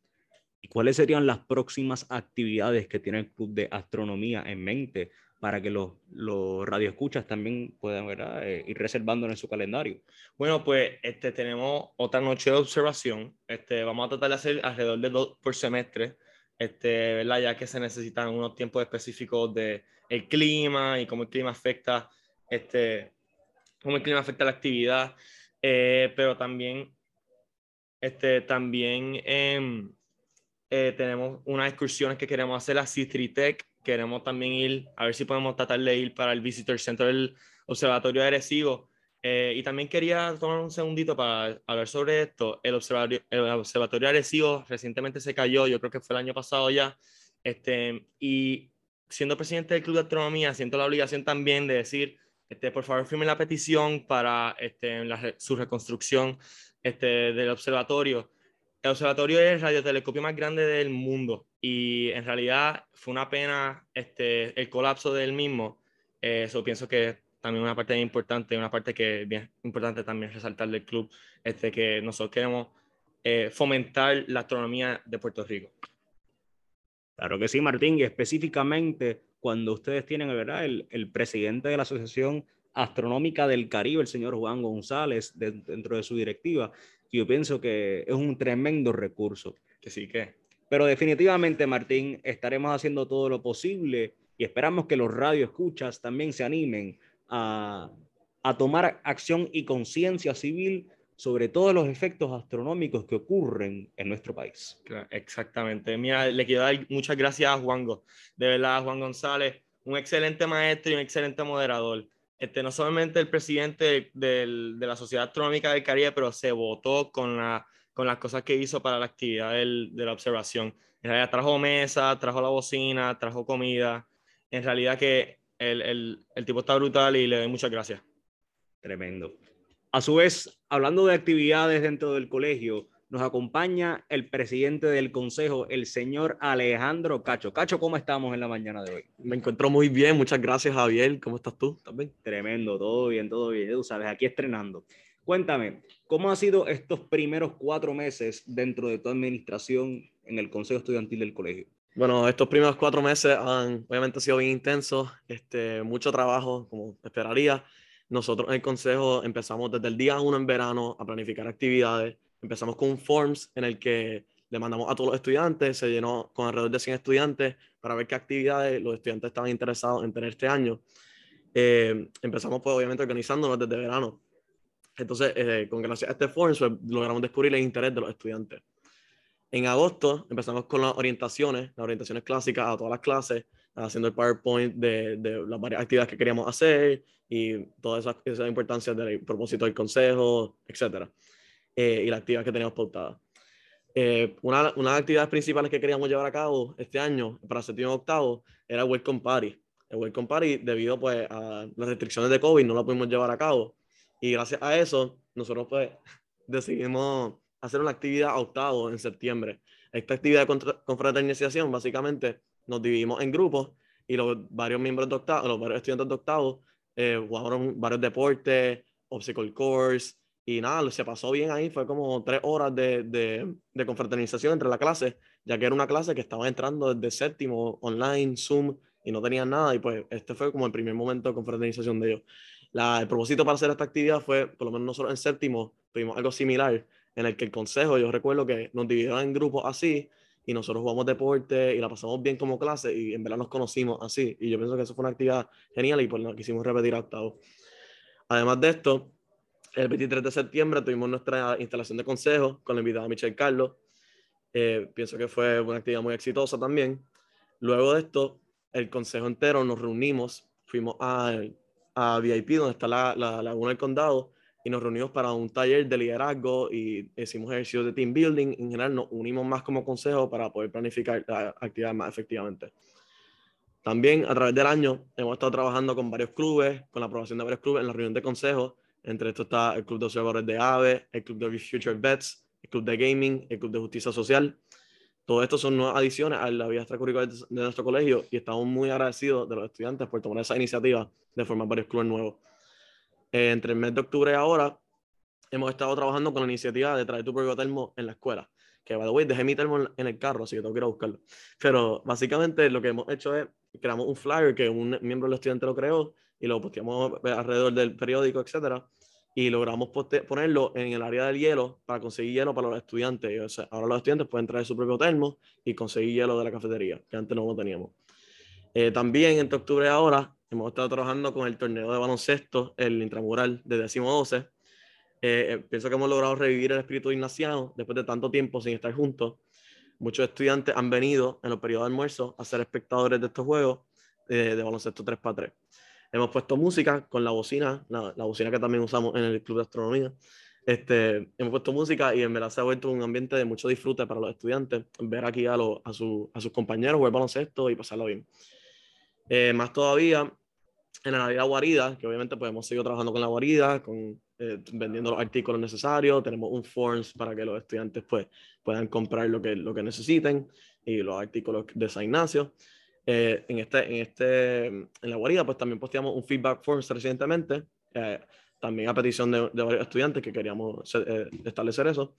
¿Y 0.63 0.69
cuáles 0.69 0.97
serían 0.97 1.27
las 1.27 1.41
próximas 1.41 2.07
actividades 2.09 2.87
que 2.87 3.01
tiene 3.01 3.19
el 3.19 3.31
Club 3.33 3.53
de 3.53 3.69
Astronomía 3.71 4.45
en 4.47 4.63
mente 4.63 5.11
para 5.41 5.61
que 5.61 5.71
los, 5.71 5.95
los 6.13 6.65
radioescuchas 6.65 7.27
también 7.27 7.77
puedan 7.81 8.07
eh, 8.45 8.65
ir 8.65 8.79
reservando 8.79 9.27
en 9.27 9.37
su 9.37 9.49
calendario? 9.49 10.01
Bueno, 10.39 10.63
pues 10.63 11.01
este, 11.03 11.33
tenemos 11.33 11.91
otra 11.97 12.21
noche 12.21 12.53
de 12.53 12.57
observación. 12.57 13.37
Este, 13.49 13.83
vamos 13.83 14.07
a 14.07 14.11
tratar 14.11 14.29
de 14.29 14.35
hacer 14.37 14.61
alrededor 14.63 15.01
de 15.01 15.11
dos 15.11 15.39
por 15.43 15.57
semestre, 15.57 16.17
este, 16.57 17.15
¿verdad? 17.15 17.41
ya 17.41 17.57
que 17.57 17.67
se 17.67 17.81
necesitan 17.81 18.29
unos 18.29 18.55
tiempos 18.55 18.81
específicos 18.85 19.53
de 19.53 19.83
el 20.09 20.29
clima 20.29 21.01
y 21.01 21.07
cómo 21.07 21.25
el 21.25 21.29
clima 21.29 21.51
afecta, 21.51 22.09
este, 22.49 23.11
cómo 23.83 23.97
el 23.97 24.03
clima 24.05 24.21
afecta 24.21 24.45
la 24.45 24.53
actividad, 24.53 25.17
eh, 25.61 26.13
pero 26.15 26.37
también, 26.37 26.95
este, 28.03 28.41
también 28.41 29.23
em, 29.25 29.95
eh, 30.69 30.93
tenemos 30.97 31.41
unas 31.45 31.69
excursiones 31.69 32.19
que 32.19 32.27
queremos 32.27 32.61
hacer 32.61 32.77
a 32.77 32.87
Citritech, 32.87 33.65
queremos 33.85 34.25
también 34.25 34.53
ir, 34.53 34.89
a 34.97 35.05
ver 35.05 35.15
si 35.15 35.25
podemos 35.25 35.55
tratar 35.55 35.79
de 35.79 35.97
ir 35.97 36.13
para 36.13 36.33
el 36.33 36.41
Visitor 36.41 36.79
Center 36.81 37.07
del 37.07 37.37
Observatorio 37.67 38.23
Agresivo. 38.23 38.91
Eh, 39.23 39.55
y 39.57 39.63
también 39.63 39.89
quería 39.89 40.35
tomar 40.39 40.59
un 40.59 40.73
segundito 40.73 41.15
para 41.17 41.63
hablar 41.65 41.87
sobre 41.87 42.23
esto. 42.23 42.59
El 42.65 42.75
Observatorio, 42.75 43.21
el 43.31 43.41
Observatorio 43.51 44.09
Agresivo 44.09 44.65
recientemente 44.69 45.21
se 45.21 45.33
cayó, 45.33 45.69
yo 45.69 45.79
creo 45.79 45.93
que 45.93 46.01
fue 46.01 46.15
el 46.15 46.25
año 46.25 46.35
pasado 46.35 46.71
ya. 46.71 46.99
Este, 47.45 48.09
y 48.19 48.73
siendo 49.09 49.37
presidente 49.37 49.75
del 49.75 49.85
Club 49.85 49.95
de 49.95 50.03
Astronomía, 50.03 50.55
siento 50.55 50.77
la 50.77 50.87
obligación 50.87 51.25
también 51.25 51.69
de 51.69 51.75
decir, 51.75 52.19
este, 52.49 52.73
por 52.73 52.83
favor, 52.83 53.07
firme 53.07 53.27
la 53.27 53.39
petición 53.39 54.09
para 54.09 54.57
este, 54.59 55.09
su 55.39 55.55
reconstrucción 55.55 56.39
este, 56.83 57.33
del 57.33 57.51
observatorio 57.51 58.31
el 58.83 58.91
observatorio 58.91 59.39
es 59.39 59.53
el 59.53 59.61
radiotelescopio 59.61 60.23
más 60.23 60.35
grande 60.35 60.67
del 60.67 60.91
mundo 60.91 61.47
y 61.61 62.11
en 62.11 62.25
realidad 62.25 62.85
fue 62.93 63.13
una 63.13 63.31
pena 63.31 63.87
este, 63.95 64.61
el 64.61 64.69
colapso 64.69 65.15
del 65.15 65.33
mismo. 65.33 65.81
Eso 66.21 66.59
eh, 66.59 66.63
pienso 66.65 66.89
que 66.89 67.19
también 67.41 67.63
una 67.63 67.77
parte 67.77 67.97
importante, 67.97 68.59
una 68.59 68.73
parte 68.73 68.93
que 68.93 69.23
es 69.23 69.29
bien 69.29 69.49
importante 69.63 70.03
también 70.03 70.33
resaltar 70.33 70.69
del 70.69 70.85
club, 70.85 71.09
este, 71.45 71.71
que 71.71 72.03
nosotros 72.03 72.33
queremos 72.33 72.69
eh, 73.23 73.51
fomentar 73.53 74.25
la 74.27 74.41
astronomía 74.41 75.01
de 75.05 75.19
Puerto 75.21 75.45
Rico. 75.45 75.71
Claro 77.15 77.39
que 77.39 77.47
sí, 77.47 77.61
Martín, 77.61 78.01
específicamente 78.01 79.23
cuando 79.39 79.75
ustedes 79.75 80.05
tienen, 80.07 80.27
¿verdad? 80.27 80.65
El, 80.65 80.89
el 80.91 81.09
presidente 81.09 81.69
de 81.69 81.77
la 81.77 81.85
Asociación 81.85 82.45
Astronómica 82.75 83.47
del 83.47 83.69
Caribe, 83.69 84.03
el 84.03 84.07
señor 84.07 84.35
Juan 84.35 84.63
González, 84.63 85.33
dentro 85.35 85.97
de 85.97 86.03
su 86.03 86.17
directiva, 86.17 86.73
yo 87.13 87.27
pienso 87.27 87.61
que 87.61 88.05
es 88.07 88.15
un 88.15 88.39
tremendo 88.39 88.93
recurso. 88.93 89.55
Que 89.81 89.91
sí 89.91 90.09
que. 90.09 90.35
Pero 90.69 90.87
definitivamente, 90.87 91.67
Martín, 91.67 92.21
estaremos 92.25 92.75
haciendo 92.75 93.07
todo 93.07 93.29
lo 93.29 93.43
posible 93.43 94.15
y 94.39 94.45
esperamos 94.45 94.87
que 94.87 94.97
los 94.97 95.13
radioescuchas 95.13 96.01
también 96.01 96.33
se 96.33 96.45
animen 96.45 96.99
a, 97.29 97.91
a 98.43 98.57
tomar 98.57 99.01
acción 99.05 99.51
y 99.53 99.65
conciencia 99.65 100.35
civil 100.35 100.89
sobre 101.17 101.49
todos 101.49 101.75
los 101.75 101.87
efectos 101.87 102.33
astronómicos 102.33 103.05
que 103.05 103.15
ocurren 103.17 103.91
en 103.97 104.09
nuestro 104.09 104.35
país. 104.35 104.83
Exactamente. 105.11 105.97
Mira, 105.97 106.27
le 106.27 106.47
quiero 106.47 106.63
dar 106.63 106.87
muchas 106.89 107.17
gracias 107.17 107.51
a 107.51 107.59
Juango. 107.59 108.05
De 108.37 108.49
verdad, 108.49 108.83
Juan 108.83 108.99
González, 108.99 109.61
un 109.85 109.97
excelente 109.97 110.47
maestro 110.47 110.91
y 110.91 110.95
un 110.95 111.01
excelente 111.01 111.45
moderador 111.45 112.09
este, 112.43 112.61
no 112.65 112.73
solamente 112.73 113.21
el 113.21 113.29
presidente 113.29 114.11
de 114.15 114.47
la 114.81 114.97
Sociedad 114.97 115.27
Astronómica 115.27 115.73
del 115.73 115.85
Caribe, 115.85 116.11
pero 116.11 116.33
se 116.33 116.51
votó 116.51 117.13
con, 117.13 117.37
la, 117.37 117.65
con 117.95 118.05
las 118.05 118.19
cosas 118.19 118.43
que 118.43 118.57
hizo 118.57 118.83
para 118.83 118.99
la 118.99 119.05
actividad 119.05 119.53
de 119.53 120.05
la 120.05 120.13
observación. 120.13 120.75
En 121.05 121.11
realidad 121.11 121.31
trajo 121.31 121.57
mesa, 121.61 122.19
trajo 122.19 122.43
la 122.43 122.49
bocina, 122.49 123.17
trajo 123.17 123.47
comida. 123.47 124.09
En 124.51 124.65
realidad 124.65 124.99
que 124.99 125.39
el, 125.57 125.83
el, 125.83 126.27
el 126.35 126.45
tipo 126.45 126.59
está 126.59 126.75
brutal 126.75 127.15
y 127.15 127.29
le 127.29 127.37
doy 127.37 127.47
muchas 127.47 127.71
gracias. 127.71 128.03
Tremendo. 128.81 129.33
A 129.93 130.01
su 130.01 130.17
vez, 130.17 130.61
hablando 130.69 131.07
de 131.07 131.15
actividades 131.15 131.81
dentro 131.81 132.13
del 132.15 132.29
colegio, 132.29 132.89
nos 133.13 133.21
acompaña 133.21 134.07
el 134.09 134.31
presidente 134.31 134.87
del 134.87 135.13
consejo, 135.13 135.69
el 135.69 135.85
señor 135.85 136.39
Alejandro 136.41 137.23
Cacho. 137.23 137.53
Cacho, 137.53 137.79
¿cómo 137.79 137.99
estamos 137.99 138.33
en 138.33 138.41
la 138.41 138.49
mañana 138.49 138.83
de 138.83 138.95
hoy? 138.95 139.05
Me 139.19 139.37
encuentro 139.37 139.69
muy 139.69 139.91
bien, 139.91 140.17
muchas 140.17 140.41
gracias 140.41 140.75
Javier. 140.75 141.21
¿Cómo 141.21 141.37
estás 141.37 141.59
tú 141.59 141.79
también? 141.85 142.11
Tremendo, 142.23 142.79
todo 142.79 143.09
bien, 143.09 143.29
todo 143.29 143.51
bien. 143.51 143.71
Tú 143.71 143.85
sabes, 143.85 144.09
aquí 144.09 144.25
estrenando. 144.25 144.87
Cuéntame, 145.27 145.83
¿cómo 146.07 146.31
han 146.31 146.39
sido 146.39 146.67
estos 146.67 147.01
primeros 147.01 147.53
cuatro 147.59 147.93
meses 147.93 148.45
dentro 148.47 148.89
de 148.89 148.99
tu 148.99 149.11
administración 149.11 150.11
en 150.25 150.39
el 150.39 150.49
consejo 150.49 150.79
estudiantil 150.79 151.19
del 151.19 151.35
colegio? 151.35 151.67
Bueno, 151.95 152.27
estos 152.27 152.49
primeros 152.49 152.77
cuatro 152.77 153.03
meses 153.03 153.37
han 153.37 153.85
obviamente 153.91 154.21
sido 154.21 154.39
bien 154.39 154.53
intensos, 154.53 155.11
este, 155.29 155.83
mucho 155.83 156.11
trabajo, 156.13 156.67
como 156.71 156.97
esperaría. 157.05 157.63
Nosotros 158.09 158.49
en 158.49 158.55
el 158.55 158.63
consejo 158.63 159.23
empezamos 159.23 159.71
desde 159.71 159.89
el 159.89 159.99
día 159.99 160.19
uno 160.19 160.39
en 160.39 160.47
verano 160.47 160.97
a 160.99 161.05
planificar 161.05 161.47
actividades 161.47 162.17
Empezamos 162.43 162.77
con 162.77 162.91
un 162.91 162.99
forms 162.99 163.51
en 163.55 163.65
el 163.65 163.79
que 163.79 164.27
le 164.51 164.59
mandamos 164.59 164.91
a 164.91 164.95
todos 164.95 165.11
los 165.11 165.17
estudiantes, 165.17 165.79
se 165.79 165.89
llenó 165.89 166.31
con 166.35 166.47
alrededor 166.47 166.71
de 166.71 166.79
100 166.79 166.97
estudiantes 166.97 167.57
para 167.81 167.95
ver 167.95 168.07
qué 168.07 168.15
actividades 168.15 168.83
los 168.83 168.95
estudiantes 168.95 169.29
estaban 169.29 169.49
interesados 169.49 170.05
en 170.05 170.13
tener 170.13 170.31
este 170.31 170.47
año. 170.47 170.83
Eh, 171.55 172.11
empezamos 172.21 172.61
pues 172.61 172.77
obviamente 172.77 173.03
organizándonos 173.03 173.59
desde 173.59 173.77
verano. 173.77 174.21
Entonces, 174.97 175.33
eh, 175.37 175.69
con 175.71 175.81
gracias 175.81 176.11
a 176.11 176.13
este 176.13 176.29
forms 176.29 176.59
pues, 176.59 176.73
logramos 176.87 177.23
descubrir 177.23 177.55
el 177.55 177.63
interés 177.63 177.95
de 177.95 178.01
los 178.01 178.11
estudiantes. 178.11 178.61
En 179.51 179.67
agosto 179.67 180.27
empezamos 180.29 180.67
con 180.67 180.83
las 180.83 180.93
orientaciones, 180.97 181.71
las 181.77 181.85
orientaciones 181.85 182.25
clásicas 182.25 182.67
a 182.67 182.77
todas 182.77 182.91
las 182.91 183.01
clases, 183.01 183.47
haciendo 183.75 184.09
el 184.09 184.15
PowerPoint 184.15 184.75
de, 184.75 185.17
de 185.17 185.47
las 185.47 185.61
varias 185.61 185.81
actividades 185.81 186.11
que 186.11 186.19
queríamos 186.19 186.47
hacer 186.49 187.05
y 187.29 187.65
toda 187.81 188.01
esa, 188.01 188.21
esa 188.25 188.47
importancia 188.47 188.93
del 188.93 189.21
propósito 189.21 189.65
del 189.65 189.73
consejo, 189.73 190.59
etcétera. 190.67 191.11
Eh, 191.75 192.03
y 192.07 192.11
las 192.11 192.21
actividades 192.21 192.45
que 192.45 192.53
teníamos 192.53 192.75
pautadas. 192.75 193.17
Eh, 193.95 194.37
una, 194.43 194.73
una 194.77 194.91
de 194.91 194.95
las 194.95 195.01
actividades 195.01 195.31
principales 195.31 195.71
que 195.71 195.81
queríamos 195.81 196.09
llevar 196.09 196.27
a 196.27 196.33
cabo 196.33 196.75
este 196.79 196.99
año, 196.99 197.39
para 197.49 197.63
séptimo 197.63 197.91
y 197.91 197.95
octavo, 197.95 198.45
era 198.69 198.85
Welcome 198.85 199.21
Party. 199.21 199.59
El 199.89 199.99
Welcome 199.99 200.29
Party, 200.29 200.59
debido 200.59 200.99
pues, 200.99 201.27
a 201.31 201.67
las 201.77 201.89
restricciones 201.89 202.31
de 202.31 202.41
COVID, 202.41 202.65
no 202.65 202.75
la 202.75 202.85
pudimos 202.85 203.09
llevar 203.09 203.31
a 203.31 203.39
cabo. 203.39 203.77
Y 204.21 204.33
gracias 204.33 204.63
a 204.63 204.77
eso, 204.77 205.19
nosotros 205.35 205.67
pues, 205.69 205.91
decidimos 206.47 207.35
hacer 207.61 207.81
una 207.81 207.91
actividad 207.91 208.39
octavo 208.39 208.91
en 208.91 208.99
septiembre. 208.99 209.61
Esta 209.93 210.15
actividad 210.15 210.47
de 210.47 210.75
confraternización, 210.85 211.71
básicamente, 211.71 212.41
nos 212.67 212.81
dividimos 212.81 213.21
en 213.21 213.31
grupos 213.31 213.73
y 214.07 214.17
los 214.17 214.37
varios 214.51 214.81
miembros 214.81 215.09
de 215.09 215.17
octavo, 215.17 215.49
los 215.49 215.61
varios 215.61 215.79
estudiantes 215.79 216.09
de 216.09 216.15
octavo, 216.15 216.63
eh, 216.97 217.23
jugaron 217.27 217.81
varios 217.81 218.01
deportes, 218.01 218.85
obstacle 219.09 219.53
course, 219.53 220.15
Y 220.45 220.61
nada, 220.61 220.91
se 220.91 221.05
pasó 221.05 221.31
bien 221.31 221.51
ahí, 221.51 221.71
fue 221.71 221.87
como 221.87 222.23
tres 222.25 222.41
horas 222.43 222.75
de, 222.75 223.05
de, 223.05 223.55
de 223.73 223.87
confraternización 223.87 224.55
entre 224.55 224.69
la 224.69 224.79
clase, 224.79 225.17
ya 225.45 225.57
que 225.57 225.67
era 225.67 225.75
una 225.75 225.87
clase 225.87 226.15
que 226.15 226.21
estaba 226.21 226.49
entrando 226.49 226.93
desde 226.93 227.17
séptimo, 227.17 227.79
online, 227.81 228.37
Zoom, 228.37 228.77
y 229.05 229.13
no 229.13 229.23
tenían 229.23 229.51
nada, 229.51 229.75
y 229.75 229.79
pues 229.79 230.05
este 230.11 230.35
fue 230.35 230.51
como 230.51 230.67
el 230.67 230.73
primer 230.73 230.95
momento 230.95 231.29
de 231.29 231.35
confraternización 231.35 232.01
de 232.01 232.09
ellos. 232.09 232.23
La, 232.73 233.01
el 233.01 233.09
propósito 233.09 233.45
para 233.45 233.55
hacer 233.55 233.71
esta 233.71 233.85
actividad 233.85 234.21
fue, 234.21 234.47
por 234.47 234.67
lo 234.67 234.73
menos 234.73 234.87
nosotros 234.87 235.13
en 235.13 235.17
séptimo, 235.17 235.75
tuvimos 235.93 236.17
algo 236.17 236.33
similar, 236.33 236.87
en 237.15 237.27
el 237.27 237.37
que 237.37 237.45
el 237.45 237.51
consejo, 237.51 237.99
yo 237.99 238.11
recuerdo 238.11 238.47
que 238.47 238.71
nos 238.73 238.89
dividieron 238.89 239.21
en 239.21 239.33
grupos 239.33 239.63
así, 239.65 240.09
y 240.45 240.55
nosotros 240.55 240.83
jugamos 240.83 241.07
deporte 241.07 241.77
y 241.77 241.79
la 241.79 241.89
pasamos 241.89 242.21
bien 242.21 242.37
como 242.37 242.59
clase, 242.59 242.93
y 242.93 243.15
en 243.15 243.23
verdad 243.23 243.39
nos 243.39 243.49
conocimos 243.49 243.99
así, 244.03 244.37
y 244.41 244.51
yo 244.51 244.59
pienso 244.59 244.77
que 244.77 244.83
eso 244.83 244.95
fue 244.95 245.03
una 245.03 245.11
actividad 245.11 245.49
genial 245.75 246.01
y 246.01 246.09
pues 246.09 246.23
la 246.23 246.35
quisimos 246.35 246.67
repetir 246.67 246.95
a 246.95 246.99
octavo. 247.01 247.39
Además 248.29 248.61
de 248.61 248.69
esto, 248.71 249.13
el 249.75 249.89
23 249.89 250.23
de 250.23 250.31
septiembre 250.31 250.83
tuvimos 250.83 251.09
nuestra 251.09 251.57
instalación 251.59 251.99
de 251.99 252.05
consejo 252.05 252.61
con 252.63 252.77
la 252.77 252.81
invitada 252.81 253.09
Michelle 253.09 253.35
Carlos. 253.35 253.73
Eh, 254.53 254.91
pienso 254.95 255.17
que 255.17 255.29
fue 255.29 255.61
una 255.61 255.79
actividad 255.79 256.03
muy 256.03 256.15
exitosa 256.15 256.59
también. 256.59 257.03
Luego 257.61 257.95
de 257.95 258.01
esto, 258.01 258.41
el 258.73 258.91
consejo 258.91 259.27
entero 259.27 259.65
nos 259.65 259.81
reunimos, 259.81 260.47
fuimos 260.67 260.97
a, 261.01 261.41
a 261.95 262.21
VIP, 262.21 262.51
donde 262.51 262.73
está 262.73 262.87
la, 262.87 263.15
la 263.17 263.43
Laguna 263.43 263.69
del 263.71 263.79
Condado, 263.79 264.33
y 264.65 264.71
nos 264.71 264.83
reunimos 264.83 265.11
para 265.11 265.33
un 265.33 265.49
taller 265.49 265.89
de 265.89 265.99
liderazgo 265.99 266.71
y 266.71 267.11
hicimos 267.17 267.51
ejercicios 267.51 267.85
de 267.87 267.93
team 267.93 268.13
building. 268.13 268.49
En 268.59 268.71
general, 268.71 268.95
nos 268.95 269.09
unimos 269.11 269.45
más 269.45 269.63
como 269.63 269.85
consejo 269.85 270.31
para 270.31 270.53
poder 270.53 270.71
planificar 270.71 271.25
la 271.27 271.55
actividad 271.61 271.95
más 271.95 272.09
efectivamente. 272.11 272.73
También 273.83 274.25
a 274.27 274.35
través 274.35 274.55
del 274.55 274.67
año 274.67 275.07
hemos 275.17 275.33
estado 275.33 275.51
trabajando 275.51 275.97
con 275.97 276.11
varios 276.11 276.31
clubes, 276.31 276.83
con 276.91 277.01
la 277.01 277.07
aprobación 277.07 277.39
de 277.39 277.45
varios 277.45 277.61
clubes 277.61 277.81
en 277.81 277.89
la 277.89 277.93
reunión 277.93 278.15
de 278.15 278.23
consejo. 278.23 278.77
Entre 279.05 279.31
estos 279.31 279.47
está 279.47 279.75
el 279.75 279.85
Club 279.85 279.99
de 279.99 280.07
Observadores 280.07 280.47
de 280.47 280.59
AVE, 280.59 281.09
el 281.13 281.25
Club 281.25 281.39
de 281.39 281.59
Future 281.59 281.95
Vets, 281.95 282.47
el 282.63 282.71
Club 282.71 282.85
de 282.85 282.97
Gaming, 282.97 283.47
el 283.49 283.59
Club 283.59 283.73
de 283.73 283.79
Justicia 283.81 284.13
Social. 284.13 284.59
Todo 285.25 285.43
esto 285.43 285.59
son 285.59 285.77
nuevas 285.77 285.97
adiciones 285.97 286.39
a 286.39 286.51
la 286.51 286.67
vida 286.69 286.83
extracurricular 286.83 287.29
de 287.29 287.63
nuestro 287.63 287.85
colegio 287.85 288.25
y 288.31 288.37
estamos 288.37 288.67
muy 288.67 288.91
agradecidos 288.91 289.49
de 289.49 289.57
los 289.57 289.65
estudiantes 289.65 290.09
por 290.09 290.21
tomar 290.21 290.43
esa 290.43 290.57
iniciativa 290.57 291.11
de 291.35 291.45
formar 291.45 291.69
varios 291.69 291.87
clubes 291.87 292.09
nuevos. 292.09 292.35
Eh, 293.33 293.51
entre 293.51 293.73
el 293.73 293.79
mes 293.79 293.95
de 293.95 294.01
octubre 294.03 294.33
y 294.33 294.35
ahora 294.35 294.79
hemos 295.51 295.71
estado 295.71 295.95
trabajando 295.97 296.33
con 296.33 296.43
la 296.43 296.49
iniciativa 296.49 296.97
de 296.97 297.05
traer 297.05 297.25
tu 297.25 297.33
propio 297.33 297.57
termo 297.57 297.95
en 297.97 298.07
la 298.07 298.13
escuela. 298.13 298.49
Que, 298.85 298.97
by 298.97 299.07
the 299.07 299.11
way, 299.11 299.25
dejé 299.25 299.45
mi 299.45 299.55
termo 299.55 299.79
en 299.97 300.07
el 300.07 300.19
carro, 300.19 300.45
así 300.45 300.57
que 300.57 300.63
tengo 300.63 300.75
que 300.75 300.79
ir 300.81 300.85
a 300.85 300.89
buscarlo. 300.89 301.21
Pero 301.59 302.03
básicamente 302.05 302.69
lo 302.69 302.83
que 302.83 302.89
hemos 302.89 303.09
hecho 303.09 303.37
es, 303.37 303.47
creamos 303.81 304.07
un 304.07 304.17
flyer 304.17 304.55
que 304.55 304.69
un 304.69 304.99
miembro 305.03 305.29
del 305.29 305.35
estudiante 305.35 305.67
lo 305.67 305.75
creó 305.75 306.15
y 306.43 306.49
lo 306.49 306.61
posteamos 306.61 307.13
alrededor 307.25 307.73
del 307.73 307.95
periódico, 307.95 308.41
etcétera, 308.41 308.85
y 309.33 309.49
logramos 309.49 309.91
ponerlo 310.29 310.73
en 310.75 310.93
el 310.93 311.01
área 311.01 311.27
del 311.27 311.39
hielo 311.39 311.79
para 311.87 312.01
conseguir 312.01 312.35
hielo 312.35 312.53
para 312.53 312.69
los 312.69 312.77
estudiantes. 312.77 313.41
O 313.41 313.49
sea, 313.49 313.69
ahora 313.71 313.87
los 313.87 313.99
estudiantes 313.99 314.27
pueden 314.27 314.49
traer 314.49 314.67
su 314.67 314.77
propio 314.77 314.99
termo 314.99 315.39
y 315.65 315.73
conseguir 315.75 316.15
hielo 316.15 316.37
de 316.37 316.45
la 316.45 316.51
cafetería, 316.51 317.01
que 317.09 317.17
antes 317.17 317.37
no 317.37 317.47
lo 317.47 317.55
teníamos. 317.55 317.91
Eh, 318.75 318.91
también 318.91 319.39
entre 319.39 319.57
octubre 319.57 319.89
ahora 319.89 320.35
hemos 320.51 320.69
estado 320.69 320.89
trabajando 320.89 321.33
con 321.33 321.47
el 321.47 321.57
torneo 321.57 321.93
de 321.93 321.99
baloncesto, 321.99 322.75
el 322.77 323.01
intramural 323.01 323.63
de 323.65 323.79
décimo 323.79 324.11
12. 324.11 324.37
Eh, 324.37 324.45
eh, 325.23 325.59
pienso 325.71 325.89
que 325.89 325.95
hemos 325.95 326.11
logrado 326.11 326.35
revivir 326.35 326.73
el 326.73 326.79
espíritu 326.79 327.13
ignaciano 327.13 327.73
después 327.77 327.95
de 327.95 328.03
tanto 328.03 328.33
tiempo 328.33 328.61
sin 328.61 328.75
estar 328.75 328.93
juntos. 328.93 329.35
Muchos 330.01 330.29
estudiantes 330.29 330.75
han 330.77 330.91
venido 330.91 331.39
en 331.45 331.51
los 331.51 331.61
periodos 331.61 331.87
de 331.87 331.93
almuerzo 331.93 332.35
a 332.37 332.45
ser 332.45 332.61
espectadores 332.61 333.21
de 333.21 333.29
estos 333.29 333.47
juegos 333.47 333.79
de 334.29 334.61
baloncesto 334.63 335.05
3x3. 335.05 335.53
Hemos 336.13 336.31
puesto 336.31 336.57
música 336.59 337.07
con 337.09 337.25
la 337.25 337.31
bocina, 337.31 337.85
la, 337.89 338.13
la, 338.15 338.25
bocina 338.25 338.51
que 338.51 338.59
también 338.59 338.83
usamos 338.83 339.15
en 339.17 339.25
el 339.25 339.43
Club 339.43 339.57
de 339.57 339.63
Astronomía. 339.63 340.13
Este, 340.65 341.31
hemos 341.39 341.51
puesto 341.51 341.73
música 341.73 342.15
y 342.15 342.23
en 342.23 342.33
verdad 342.33 342.51
se 342.51 342.61
ha 342.61 342.65
vuelto 342.65 342.91
un 342.91 343.03
ambiente 343.03 343.35
de 343.35 343.45
mucho 343.45 343.67
disfrute 343.67 344.07
para 344.07 344.21
los 344.21 344.31
estudiantes, 344.31 344.85
ver 345.01 345.25
aquí 345.25 345.47
a, 345.47 345.57
lo, 345.57 345.83
a, 345.85 345.93
su, 345.93 346.31
a 346.35 346.41
sus 346.41 346.53
compañeros 346.53 346.99
jugar 346.99 347.13
baloncesto 347.13 347.69
y 347.71 347.75
pasarlo 347.75 348.05
bien. 348.05 348.27
Eh, 349.29 349.53
más 349.55 349.73
todavía, 349.73 350.33
en 351.05 351.13
la 351.13 351.19
Navidad 351.19 351.47
Guarida, 351.47 351.99
que 351.99 352.07
obviamente 352.07 352.37
podemos 352.37 352.67
seguir 352.67 352.85
trabajando 352.85 353.11
con 353.11 353.21
la 353.21 353.27
guarida, 353.27 353.83
con, 353.83 354.21
eh, 354.39 354.59
vendiendo 354.73 355.13
los 355.13 355.21
artículos 355.21 355.61
necesarios, 355.61 356.23
tenemos 356.23 356.51
un 356.53 356.63
forms 356.63 357.13
para 357.13 357.35
que 357.35 357.45
los 357.45 357.59
estudiantes 357.59 358.05
pues, 358.05 358.27
puedan 358.63 358.87
comprar 358.87 359.29
lo 359.31 359.41
que, 359.41 359.57
lo 359.57 359.75
que 359.75 359.83
necesiten 359.83 360.49
y 360.85 360.99
los 360.99 361.21
artículos 361.21 361.65
de 361.75 361.89
San 361.89 362.05
Ignacio. 362.05 362.53
Eh, 363.05 363.45
en, 363.49 363.59
este, 363.59 363.85
en, 363.85 364.03
este, 364.03 364.67
en 364.67 364.89
la 365.03 365.17
guarida, 365.17 365.45
pues 365.45 365.59
también 365.59 365.79
posteamos 365.79 366.15
un 366.15 366.23
feedback 366.23 366.63
forms 366.63 366.89
recientemente, 366.91 367.65
eh, 367.95 368.21
también 368.61 368.89
a 368.89 368.95
petición 368.95 369.31
de, 369.31 369.51
de, 369.53 369.63
varios 369.63 369.83
estudiantes 369.83 370.23
que 370.23 370.33
queríamos 370.33 370.95
eh, 370.95 371.29
establecer 371.45 371.89
eso. 371.89 372.15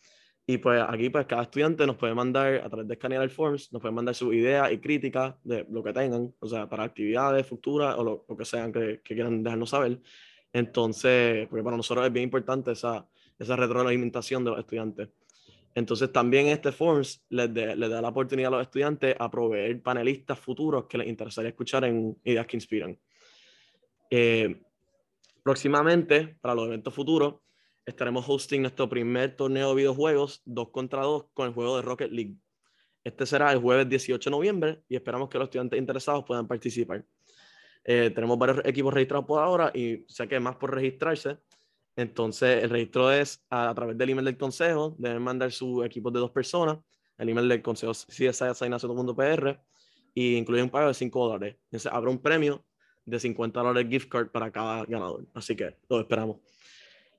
Y 0.46 0.58
pues 0.58 0.84
aquí, 0.86 1.10
pues 1.10 1.26
cada 1.26 1.44
estudiante 1.44 1.88
nos 1.88 1.96
puede 1.96 2.14
mandar, 2.14 2.56
a 2.56 2.68
través 2.68 2.86
de 2.86 2.96
escanear 2.96 3.24
el 3.24 3.30
forms, 3.30 3.72
nos 3.72 3.82
puede 3.82 3.94
mandar 3.94 4.14
su 4.14 4.34
idea 4.34 4.70
y 4.74 4.80
crítica 4.80 5.38
de 5.44 5.66
lo 5.70 5.82
que 5.82 5.94
tengan, 5.94 6.34
o 6.40 6.48
sea, 6.50 6.68
para 6.68 6.84
actividades 6.84 7.48
futuras 7.48 7.96
o 7.98 8.04
lo, 8.04 8.26
lo 8.28 8.36
que 8.36 8.44
sean 8.44 8.74
que, 8.74 9.00
que, 9.02 9.14
quieran 9.14 9.42
dejarnos 9.42 9.70
saber. 9.70 10.02
Entonces, 10.52 11.48
porque 11.48 11.64
para 11.64 11.78
nosotros 11.78 12.06
es 12.06 12.12
bien 12.12 12.26
importante 12.26 12.74
esa, 12.74 13.08
esa 13.40 13.56
retroalimentación 13.56 14.44
de 14.44 14.52
los 14.52 14.60
estudiantes. 14.60 15.10
Entonces 15.76 16.12
también 16.12 16.48
este 16.48 16.72
Forms 16.72 17.26
les, 17.30 17.54
de, 17.54 17.76
les, 17.76 17.90
da 17.90 18.02
la 18.02 18.10
oportunidad 18.10 18.54
a 18.54 18.58
los 18.58 18.68
estudiantes 18.68 19.16
a 19.18 19.30
proveer 19.30 19.82
panelistas 19.82 20.40
futuros 20.40 20.86
que 20.86 20.98
les 20.98 21.08
interesaría 21.08 21.50
escuchar 21.50 21.84
en 21.86 22.18
Ideas 22.24 22.46
que 22.46 22.58
Inspiran. 22.58 23.00
Eh, 24.10 24.62
próximamente, 25.42 26.38
para 26.42 26.54
los 26.54 26.68
eventos 26.68 26.94
futuros, 26.94 27.36
estaremos 27.86 28.26
hosting 28.28 28.62
nuestro 28.62 28.88
primer 28.88 29.36
torneo 29.36 29.70
de 29.70 29.76
videojuegos 29.76 30.42
2 30.46 30.70
contra 30.70 31.02
2 31.02 31.26
con 31.34 31.48
el 31.48 31.54
juego 31.54 31.78
de 31.78 31.82
Rocket 31.82 32.12
League. 32.12 32.36
Este 33.04 33.26
será 33.26 33.52
el 33.52 33.60
jueves 33.60 33.90
18 33.90 34.30
de 34.30 34.32
noviembre 34.32 34.84
y 34.88 34.96
esperamos 34.96 35.30
que 35.30 35.38
los 35.38 35.48
estudiantes 35.48 35.78
interesados 35.78 36.24
puedan 36.24 36.48
participar. 36.48 37.04
Eh, 37.84 38.12
tenemos 38.16 38.38
varios 38.38 38.62
equipos 38.64 38.94
registrados 38.94 39.26
por 39.26 39.42
ahora 39.42 39.72
y 39.74 40.06
sé 40.08 40.28
que 40.28 40.40
más 40.40 40.56
por 40.56 40.74
registrarse. 40.74 41.40
Entonces, 41.96 42.64
el 42.64 42.70
registro 42.70 43.12
es 43.12 43.44
a, 43.50 43.74
través 43.76 43.98
del 43.98 44.10
email 44.10 44.26
del 44.26 44.38
consejo. 44.38 44.96
Deben 44.98 45.22
mandar 45.22 45.52
su 45.52 45.84
equipo 45.84 46.12
de 46.12 46.20
dos 46.20 46.32
personas. 46.32 46.80
El 47.18 47.30
email 47.30 47.48
del 47.48 47.62
consejo 47.62 47.94
CSI 47.94 48.46
y 50.16 50.36
incluye 50.36 50.62
un 50.62 50.70
pago 50.70 50.88
de 50.88 50.94
5 50.94 51.28
dólares. 51.28 51.58
Entonces, 51.66 51.92
habrá 51.92 52.10
un 52.10 52.22
premio 52.22 52.66
de 53.06 53.20
50 53.20 53.60
dólares 53.60 53.90
gift 53.90 54.10
card 54.10 54.30
para 54.30 54.52
cada 54.52 54.86
ganador. 54.86 55.26
Así 55.34 55.56
que 55.56 55.78
lo 55.90 56.00
esperamos. 56.00 56.38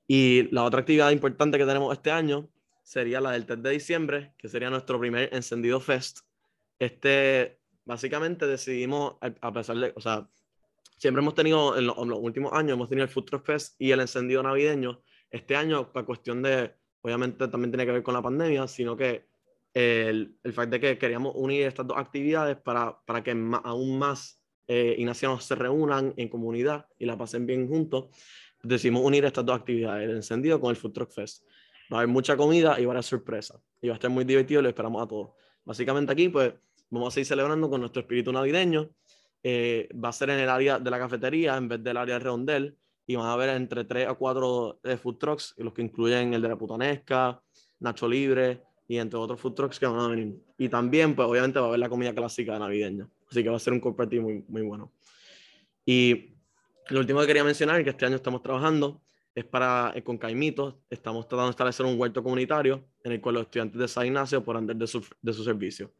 Y 0.07 0.49
la 0.53 0.63
otra 0.63 0.81
actividad 0.81 1.11
importante 1.11 1.57
que 1.57 1.65
tenemos 1.65 1.93
este 1.93 2.11
año 2.11 2.49
sería 2.83 3.19
la 3.19 3.31
del 3.31 3.45
3 3.45 3.63
de 3.63 3.69
diciembre, 3.71 4.33
que 4.37 4.47
sería 4.47 4.69
nuestro 4.69 4.99
primer 4.99 5.33
encendido 5.33 5.79
fest. 5.79 6.19
Este, 6.77 7.59
básicamente 7.83 8.45
decidimos, 8.45 9.15
a 9.41 9.53
pesar 9.53 9.77
de, 9.77 9.93
o 9.95 10.01
sea, 10.01 10.29
siempre 10.97 11.21
hemos 11.21 11.35
tenido, 11.35 11.77
en 11.77 11.87
los, 11.87 11.97
en 11.97 12.09
los, 12.09 12.19
últimos 12.19 12.53
años, 12.53 12.73
hemos 12.73 12.89
tenido 12.89 13.05
el 13.05 13.09
Food 13.09 13.25
Truck 13.25 13.45
Fest 13.45 13.75
y 13.79 13.91
el 13.91 13.99
encendido 13.99 14.43
navideño. 14.43 15.01
Este 15.29 15.55
año, 15.55 15.91
para 15.91 16.05
cuestión 16.05 16.41
de, 16.41 16.73
obviamente 17.01 17.47
también 17.47 17.71
tiene 17.71 17.85
que 17.85 17.91
ver 17.91 18.03
con 18.03 18.13
la 18.13 18.21
pandemia, 18.21 18.67
sino 18.67 18.95
que 18.95 19.25
el, 19.73 20.37
el 20.43 20.53
facto 20.53 20.71
de 20.71 20.79
que 20.79 20.97
queríamos 20.97 21.33
unir 21.35 21.65
estas 21.65 21.85
dos 21.85 21.97
actividades 21.97 22.55
para, 22.57 22.97
para 23.05 23.21
que 23.23 23.31
aún 23.31 23.99
más 23.99 24.41
eh, 24.67 24.95
ignacianos 24.97 25.43
se 25.43 25.55
reúnan 25.55 26.13
en 26.17 26.29
comunidad 26.29 26.87
y 26.97 27.05
la 27.05 27.17
pasen 27.17 27.45
bien 27.45 27.67
juntos, 27.67 28.07
decidimos 28.63 29.03
unir 29.03 29.25
estas 29.25 29.45
dos 29.45 29.59
actividades, 29.59 30.09
el 30.09 30.15
encendido 30.15 30.59
con 30.59 30.71
el 30.71 30.75
Food 30.75 30.93
Truck 30.93 31.11
Fest. 31.11 31.43
Va 31.91 31.97
a 31.97 31.99
haber 31.99 32.07
mucha 32.07 32.35
comida 32.35 32.79
y 32.79 32.85
varias 32.85 33.05
sorpresas. 33.05 33.61
Y 33.81 33.89
va 33.89 33.93
a 33.93 33.95
estar 33.95 34.09
muy 34.09 34.23
divertido 34.23 34.61
lo 34.61 34.69
esperamos 34.69 35.03
a 35.03 35.07
todos. 35.07 35.31
Básicamente 35.63 36.11
aquí, 36.11 36.29
pues, 36.29 36.53
vamos 36.89 37.09
a 37.09 37.11
seguir 37.11 37.27
celebrando 37.27 37.69
con 37.69 37.81
nuestro 37.81 38.01
espíritu 38.01 38.31
navideño 38.31 38.89
eh, 39.47 39.87
va 40.03 40.09
a 40.09 40.11
ser 40.11 40.31
en 40.31 40.39
el 40.39 40.49
área 40.49 40.79
de 40.79 40.89
la 40.89 40.97
cafetería 40.97 41.55
en 41.55 41.67
vez 41.67 41.83
del 41.83 41.97
área 41.97 42.15
del 42.15 42.23
redondel 42.23 42.75
y 43.05 43.15
van 43.15 43.27
a 43.27 43.33
haber 43.33 43.49
entre 43.49 43.83
3 43.83 44.07
a 44.07 44.15
4 44.15 44.79
eh, 44.83 44.97
food 44.97 45.17
trucks, 45.17 45.53
los 45.57 45.71
que 45.71 45.83
incluyen 45.83 46.33
el 46.33 46.41
de 46.41 46.49
la 46.49 46.55
putanesca, 46.55 47.39
Nacho 47.79 48.07
Libre 48.07 48.63
y 48.87 48.97
entre 48.97 49.19
otros 49.19 49.39
food 49.39 49.53
trucks 49.53 49.79
que 49.79 49.85
van 49.85 49.99
a 49.99 50.07
venir. 50.07 50.41
Y 50.57 50.67
también, 50.67 51.15
pues 51.15 51.27
obviamente 51.27 51.59
va 51.59 51.65
a 51.65 51.67
haber 51.67 51.79
la 51.79 51.89
comida 51.89 52.11
clásica 52.11 52.57
navideña. 52.57 53.07
Así 53.29 53.43
que 53.43 53.49
va 53.49 53.57
a 53.57 53.59
ser 53.59 53.73
un 53.73 53.79
compartir 53.79 54.19
muy, 54.19 54.43
muy 54.47 54.63
bueno. 54.63 54.91
Y 55.85 56.33
lo 56.89 57.01
último 57.01 57.21
que 57.21 57.27
quería 57.27 57.43
mencionar, 57.43 57.83
que 57.83 57.91
este 57.91 58.07
año 58.07 58.15
estamos 58.15 58.41
trabajando, 58.41 59.03
es 59.35 59.45
para, 59.45 59.93
eh, 59.93 60.03
con 60.03 60.17
Caimitos, 60.17 60.73
estamos 60.89 61.27
tratando 61.27 61.49
de 61.49 61.51
establecer 61.51 61.85
un 61.85 61.99
huerto 61.99 62.23
comunitario 62.23 62.83
en 63.03 63.11
el 63.11 63.21
cual 63.21 63.35
los 63.35 63.43
estudiantes 63.43 63.79
de 63.79 63.87
San 63.87 64.07
Ignacio 64.07 64.43
podrán 64.43 64.65
de 64.65 64.87
su, 64.87 65.05
de 65.21 65.33
su 65.33 65.43
servicio. 65.43 65.93